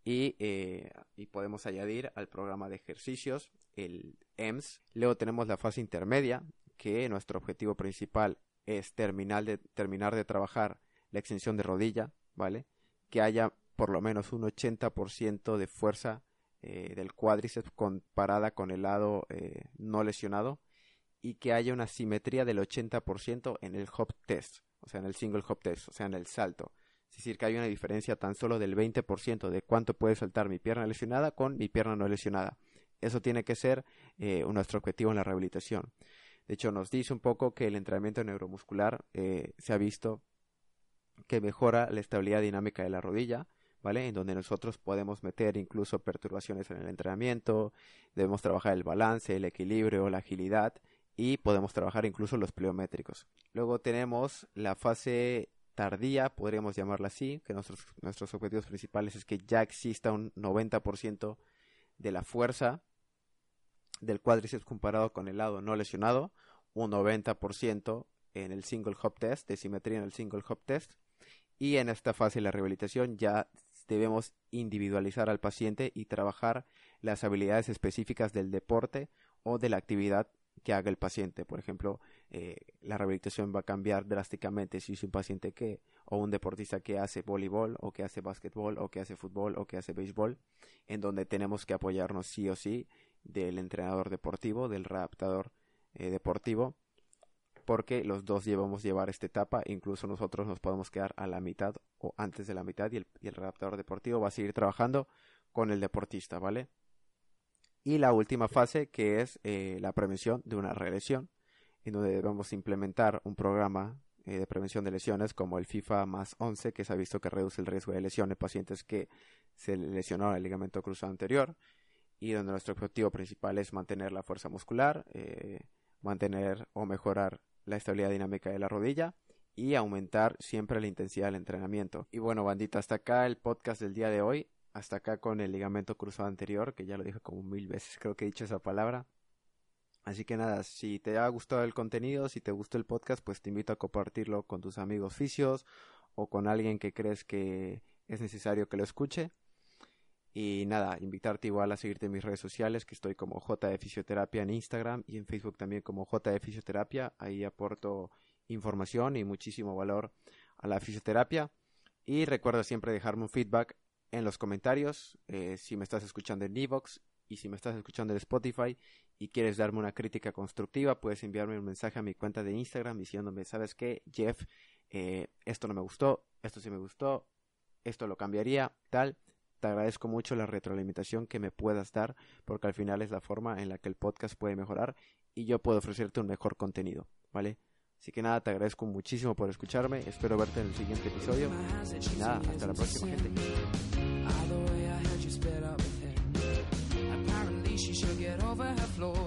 Y, 0.04 0.36
eh, 0.38 0.90
y, 1.16 1.26
podemos 1.26 1.64
añadir 1.66 2.12
al 2.14 2.28
programa 2.28 2.68
de 2.68 2.76
ejercicios 2.76 3.50
el 3.74 4.18
EMS. 4.36 4.82
Luego 4.92 5.16
tenemos 5.16 5.48
la 5.48 5.56
fase 5.56 5.80
intermedia, 5.80 6.42
que 6.76 7.08
nuestro 7.08 7.38
objetivo 7.38 7.74
principal 7.74 8.38
es 8.66 8.92
terminar 8.94 9.44
de, 9.44 9.58
terminar 9.58 10.14
de 10.14 10.24
trabajar 10.24 10.78
la 11.10 11.20
extensión 11.20 11.56
de 11.56 11.62
rodilla, 11.62 12.12
¿vale? 12.34 12.66
Que 13.08 13.22
haya 13.22 13.54
por 13.76 13.90
lo 13.90 14.00
menos 14.00 14.32
un 14.32 14.42
80% 14.42 15.56
de 15.56 15.66
fuerza 15.66 16.22
eh, 16.62 16.94
del 16.94 17.12
cuádriceps 17.12 17.70
comparada 17.72 18.52
con 18.52 18.70
el 18.70 18.82
lado 18.82 19.26
eh, 19.28 19.64
no 19.76 20.04
lesionado 20.04 20.60
y 21.24 21.36
que 21.36 21.54
haya 21.54 21.72
una 21.72 21.86
simetría 21.86 22.44
del 22.44 22.58
80% 22.58 23.56
en 23.62 23.74
el 23.74 23.88
hop 23.96 24.12
test, 24.26 24.58
o 24.80 24.88
sea, 24.90 25.00
en 25.00 25.06
el 25.06 25.14
single 25.14 25.42
hop 25.48 25.58
test, 25.58 25.88
o 25.88 25.92
sea, 25.92 26.04
en 26.04 26.12
el 26.12 26.26
salto. 26.26 26.72
Es 27.08 27.16
decir, 27.16 27.38
que 27.38 27.46
hay 27.46 27.56
una 27.56 27.64
diferencia 27.64 28.16
tan 28.16 28.34
solo 28.34 28.58
del 28.58 28.76
20% 28.76 29.48
de 29.48 29.62
cuánto 29.62 29.94
puede 29.94 30.16
saltar 30.16 30.50
mi 30.50 30.58
pierna 30.58 30.86
lesionada 30.86 31.30
con 31.30 31.56
mi 31.56 31.68
pierna 31.68 31.96
no 31.96 32.08
lesionada. 32.08 32.58
Eso 33.00 33.22
tiene 33.22 33.42
que 33.42 33.54
ser 33.54 33.86
eh, 34.18 34.44
nuestro 34.46 34.78
objetivo 34.78 35.12
en 35.12 35.16
la 35.16 35.24
rehabilitación. 35.24 35.94
De 36.46 36.54
hecho, 36.54 36.70
nos 36.72 36.90
dice 36.90 37.14
un 37.14 37.20
poco 37.20 37.54
que 37.54 37.68
el 37.68 37.76
entrenamiento 37.76 38.22
neuromuscular 38.22 39.02
eh, 39.14 39.54
se 39.56 39.72
ha 39.72 39.78
visto 39.78 40.20
que 41.26 41.40
mejora 41.40 41.88
la 41.90 42.00
estabilidad 42.00 42.42
dinámica 42.42 42.82
de 42.82 42.90
la 42.90 43.00
rodilla, 43.00 43.46
¿vale? 43.82 44.06
En 44.08 44.14
donde 44.14 44.34
nosotros 44.34 44.76
podemos 44.76 45.22
meter 45.22 45.56
incluso 45.56 46.00
perturbaciones 46.00 46.70
en 46.70 46.82
el 46.82 46.88
entrenamiento, 46.88 47.72
debemos 48.14 48.42
trabajar 48.42 48.74
el 48.74 48.82
balance, 48.82 49.34
el 49.34 49.46
equilibrio, 49.46 50.10
la 50.10 50.18
agilidad 50.18 50.74
y 51.16 51.36
podemos 51.38 51.72
trabajar 51.72 52.04
incluso 52.04 52.36
los 52.36 52.52
pleométricos. 52.52 53.26
Luego 53.52 53.80
tenemos 53.80 54.48
la 54.54 54.74
fase 54.74 55.50
tardía, 55.74 56.28
podríamos 56.30 56.76
llamarla 56.76 57.08
así, 57.08 57.40
que 57.44 57.52
nuestros, 57.52 57.86
nuestros 58.00 58.32
objetivos 58.34 58.66
principales 58.66 59.16
es 59.16 59.24
que 59.24 59.38
ya 59.38 59.62
exista 59.62 60.12
un 60.12 60.32
90% 60.34 61.36
de 61.98 62.12
la 62.12 62.22
fuerza 62.22 62.82
del 64.00 64.20
cuádriceps 64.20 64.64
comparado 64.64 65.12
con 65.12 65.28
el 65.28 65.38
lado 65.38 65.60
no 65.60 65.76
lesionado, 65.76 66.32
un 66.74 66.90
90% 66.90 68.06
en 68.34 68.52
el 68.52 68.64
single 68.64 68.96
hop 69.00 69.18
test, 69.18 69.48
de 69.48 69.56
simetría 69.56 69.98
en 69.98 70.04
el 70.04 70.12
single 70.12 70.42
hop 70.48 70.60
test, 70.64 70.92
y 71.58 71.76
en 71.76 71.88
esta 71.88 72.12
fase 72.12 72.40
de 72.40 72.42
la 72.42 72.50
rehabilitación 72.50 73.16
ya 73.16 73.48
debemos 73.86 74.32
individualizar 74.50 75.30
al 75.30 75.38
paciente 75.38 75.92
y 75.94 76.06
trabajar 76.06 76.66
las 77.00 77.22
habilidades 77.22 77.68
específicas 77.68 78.32
del 78.32 78.50
deporte 78.50 79.08
o 79.42 79.58
de 79.58 79.68
la 79.68 79.76
actividad 79.76 80.28
que 80.62 80.72
haga 80.72 80.90
el 80.90 80.96
paciente. 80.96 81.44
Por 81.44 81.58
ejemplo, 81.58 82.00
eh, 82.30 82.56
la 82.80 82.96
rehabilitación 82.98 83.52
va 83.54 83.60
a 83.60 83.62
cambiar 83.64 84.06
drásticamente 84.06 84.80
si 84.80 84.94
es 84.94 85.02
un 85.02 85.10
paciente 85.10 85.52
que, 85.52 85.80
o 86.06 86.16
un 86.16 86.30
deportista 86.30 86.80
que 86.80 86.98
hace 86.98 87.22
voleibol, 87.22 87.76
o 87.80 87.92
que 87.92 88.02
hace 88.02 88.20
básquetbol, 88.20 88.78
o 88.78 88.88
que 88.88 89.00
hace 89.00 89.16
fútbol, 89.16 89.56
o 89.58 89.66
que 89.66 89.76
hace 89.76 89.92
béisbol, 89.92 90.38
en 90.86 91.00
donde 91.00 91.26
tenemos 91.26 91.66
que 91.66 91.74
apoyarnos 91.74 92.26
sí 92.26 92.48
o 92.48 92.56
sí 92.56 92.88
del 93.22 93.58
entrenador 93.58 94.10
deportivo, 94.10 94.68
del 94.68 94.84
readaptador 94.84 95.52
eh, 95.94 96.10
deportivo, 96.10 96.74
porque 97.64 98.04
los 98.04 98.24
dos 98.24 98.44
llevamos 98.44 98.82
llevar 98.82 99.08
esta 99.08 99.26
etapa, 99.26 99.62
incluso 99.66 100.06
nosotros 100.06 100.46
nos 100.46 100.60
podemos 100.60 100.90
quedar 100.90 101.14
a 101.16 101.26
la 101.26 101.40
mitad 101.40 101.74
o 101.98 102.14
antes 102.16 102.46
de 102.46 102.54
la 102.54 102.62
mitad 102.62 102.92
y 102.92 102.98
el, 102.98 103.06
y 103.20 103.30
deportivo 103.30 104.20
va 104.20 104.28
a 104.28 104.30
seguir 104.30 104.52
trabajando 104.52 105.08
con 105.52 105.70
el 105.70 105.80
deportista, 105.80 106.38
¿vale? 106.38 106.68
Y 107.84 107.98
la 107.98 108.12
última 108.12 108.48
fase 108.48 108.88
que 108.88 109.20
es 109.20 109.38
eh, 109.44 109.78
la 109.80 109.92
prevención 109.92 110.42
de 110.46 110.56
una 110.56 110.72
regresión, 110.72 111.28
en 111.84 111.92
donde 111.92 112.10
debemos 112.10 112.52
implementar 112.54 113.20
un 113.24 113.36
programa 113.36 114.00
eh, 114.24 114.38
de 114.38 114.46
prevención 114.46 114.84
de 114.84 114.90
lesiones 114.90 115.34
como 115.34 115.58
el 115.58 115.66
FIFA 115.66 116.06
más 116.06 116.34
11, 116.38 116.72
que 116.72 116.84
se 116.84 116.94
ha 116.94 116.96
visto 116.96 117.20
que 117.20 117.28
reduce 117.28 117.60
el 117.60 117.66
riesgo 117.66 117.92
de 117.92 118.00
lesión 118.00 118.30
en 118.30 118.36
pacientes 118.36 118.84
que 118.84 119.10
se 119.54 119.76
lesionaron 119.76 120.34
el 120.34 120.42
ligamento 120.42 120.80
cruzado 120.82 121.10
anterior, 121.10 121.54
y 122.20 122.32
donde 122.32 122.52
nuestro 122.52 122.72
objetivo 122.72 123.10
principal 123.10 123.58
es 123.58 123.74
mantener 123.74 124.12
la 124.12 124.22
fuerza 124.22 124.48
muscular, 124.48 125.04
eh, 125.12 125.60
mantener 126.00 126.66
o 126.72 126.86
mejorar 126.86 127.42
la 127.66 127.76
estabilidad 127.76 128.10
dinámica 128.10 128.48
de 128.48 128.58
la 128.58 128.68
rodilla 128.68 129.14
y 129.56 129.74
aumentar 129.74 130.36
siempre 130.38 130.80
la 130.80 130.86
intensidad 130.86 131.26
del 131.26 131.36
entrenamiento. 131.36 132.08
Y 132.10 132.18
bueno, 132.18 132.44
bandita, 132.44 132.78
hasta 132.78 132.96
acá 132.96 133.26
el 133.26 133.36
podcast 133.36 133.80
del 133.82 133.92
día 133.92 134.08
de 134.08 134.22
hoy. 134.22 134.48
Hasta 134.74 134.96
acá 134.96 135.18
con 135.18 135.40
el 135.40 135.52
ligamento 135.52 135.96
cruzado 135.96 136.28
anterior, 136.28 136.74
que 136.74 136.84
ya 136.84 136.98
lo 136.98 137.04
dije 137.04 137.20
como 137.20 137.42
mil 137.42 137.68
veces, 137.68 137.96
creo 137.98 138.16
que 138.16 138.26
he 138.26 138.28
dicho 138.28 138.44
esa 138.44 138.58
palabra. 138.58 139.06
Así 140.04 140.24
que 140.26 140.36
nada, 140.36 140.62
si 140.64 140.98
te 140.98 141.16
ha 141.16 141.26
gustado 141.28 141.64
el 141.64 141.72
contenido, 141.72 142.28
si 142.28 142.40
te 142.42 142.52
gustó 142.52 142.76
el 142.76 142.84
podcast, 142.84 143.24
pues 143.24 143.40
te 143.40 143.48
invito 143.48 143.72
a 143.72 143.76
compartirlo 143.76 144.42
con 144.42 144.60
tus 144.60 144.76
amigos 144.76 145.14
fisios 145.14 145.64
o 146.14 146.28
con 146.28 146.46
alguien 146.46 146.78
que 146.78 146.92
crees 146.92 147.24
que 147.24 147.82
es 148.08 148.20
necesario 148.20 148.68
que 148.68 148.76
lo 148.76 148.84
escuche. 148.84 149.30
Y 150.34 150.64
nada, 150.66 150.98
invitarte 151.00 151.46
igual 151.46 151.70
a 151.70 151.76
seguirte 151.76 152.06
en 152.06 152.12
mis 152.12 152.24
redes 152.24 152.40
sociales, 152.40 152.84
que 152.84 152.96
estoy 152.96 153.14
como 153.14 153.38
J 153.40 153.68
de 153.68 153.78
Fisioterapia 153.78 154.42
en 154.42 154.50
Instagram 154.50 155.04
y 155.06 155.16
en 155.16 155.26
Facebook 155.26 155.56
también 155.56 155.80
como 155.82 156.04
J 156.04 156.32
de 156.32 156.40
Fisioterapia. 156.40 157.14
Ahí 157.18 157.44
aporto 157.44 158.10
información 158.48 159.16
y 159.16 159.24
muchísimo 159.24 159.76
valor 159.76 160.12
a 160.58 160.66
la 160.66 160.80
fisioterapia. 160.80 161.50
Y 162.04 162.24
recuerda 162.24 162.64
siempre 162.64 162.92
dejarme 162.92 163.22
un 163.22 163.28
feedback 163.28 163.76
en 164.14 164.24
los 164.24 164.38
comentarios 164.38 165.18
eh, 165.26 165.56
si 165.56 165.76
me 165.76 165.84
estás 165.84 166.04
escuchando 166.04 166.44
en 166.44 166.56
Evox 166.56 167.00
y 167.28 167.36
si 167.36 167.48
me 167.48 167.56
estás 167.56 167.74
escuchando 167.74 168.12
en 168.12 168.18
Spotify 168.18 168.76
y 169.18 169.28
quieres 169.28 169.56
darme 169.56 169.80
una 169.80 169.92
crítica 169.92 170.32
constructiva, 170.32 171.00
puedes 171.00 171.24
enviarme 171.24 171.58
un 171.58 171.64
mensaje 171.64 171.98
a 171.98 172.02
mi 172.02 172.14
cuenta 172.14 172.42
de 172.42 172.52
Instagram 172.52 172.98
diciéndome, 172.98 173.44
¿sabes 173.44 173.74
qué, 173.74 174.02
Jeff? 174.10 174.44
Eh, 174.90 175.26
esto 175.44 175.66
no 175.66 175.74
me 175.74 175.80
gustó, 175.80 176.24
esto 176.42 176.60
sí 176.60 176.70
me 176.70 176.78
gustó, 176.78 177.26
esto 177.82 178.06
lo 178.06 178.16
cambiaría, 178.16 178.72
tal 178.90 179.16
te 179.64 179.68
agradezco 179.68 180.08
mucho 180.08 180.36
la 180.36 180.44
retroalimentación 180.44 181.26
que 181.26 181.38
me 181.38 181.50
puedas 181.50 181.90
dar, 181.90 182.14
porque 182.44 182.66
al 182.66 182.74
final 182.74 183.00
es 183.00 183.10
la 183.10 183.22
forma 183.22 183.62
en 183.62 183.70
la 183.70 183.78
que 183.78 183.88
el 183.88 183.94
podcast 183.94 184.34
puede 184.34 184.56
mejorar 184.56 184.94
y 185.34 185.46
yo 185.46 185.58
puedo 185.58 185.78
ofrecerte 185.78 186.20
un 186.20 186.26
mejor 186.26 186.56
contenido, 186.56 187.08
¿vale? 187.32 187.56
Así 187.98 188.12
que 188.12 188.20
nada, 188.20 188.42
te 188.42 188.50
agradezco 188.50 188.84
muchísimo 188.84 189.34
por 189.34 189.48
escucharme, 189.48 190.00
espero 190.00 190.36
verte 190.36 190.60
en 190.60 190.66
el 190.66 190.74
siguiente 190.74 191.08
episodio 191.08 191.48
y 191.48 192.18
nada, 192.18 192.42
hasta 192.46 192.66
la 192.66 192.74
próxima 192.74 193.08
gente. 193.08 193.30
over 198.42 198.64
her 198.64 198.88
floor. 198.96 199.23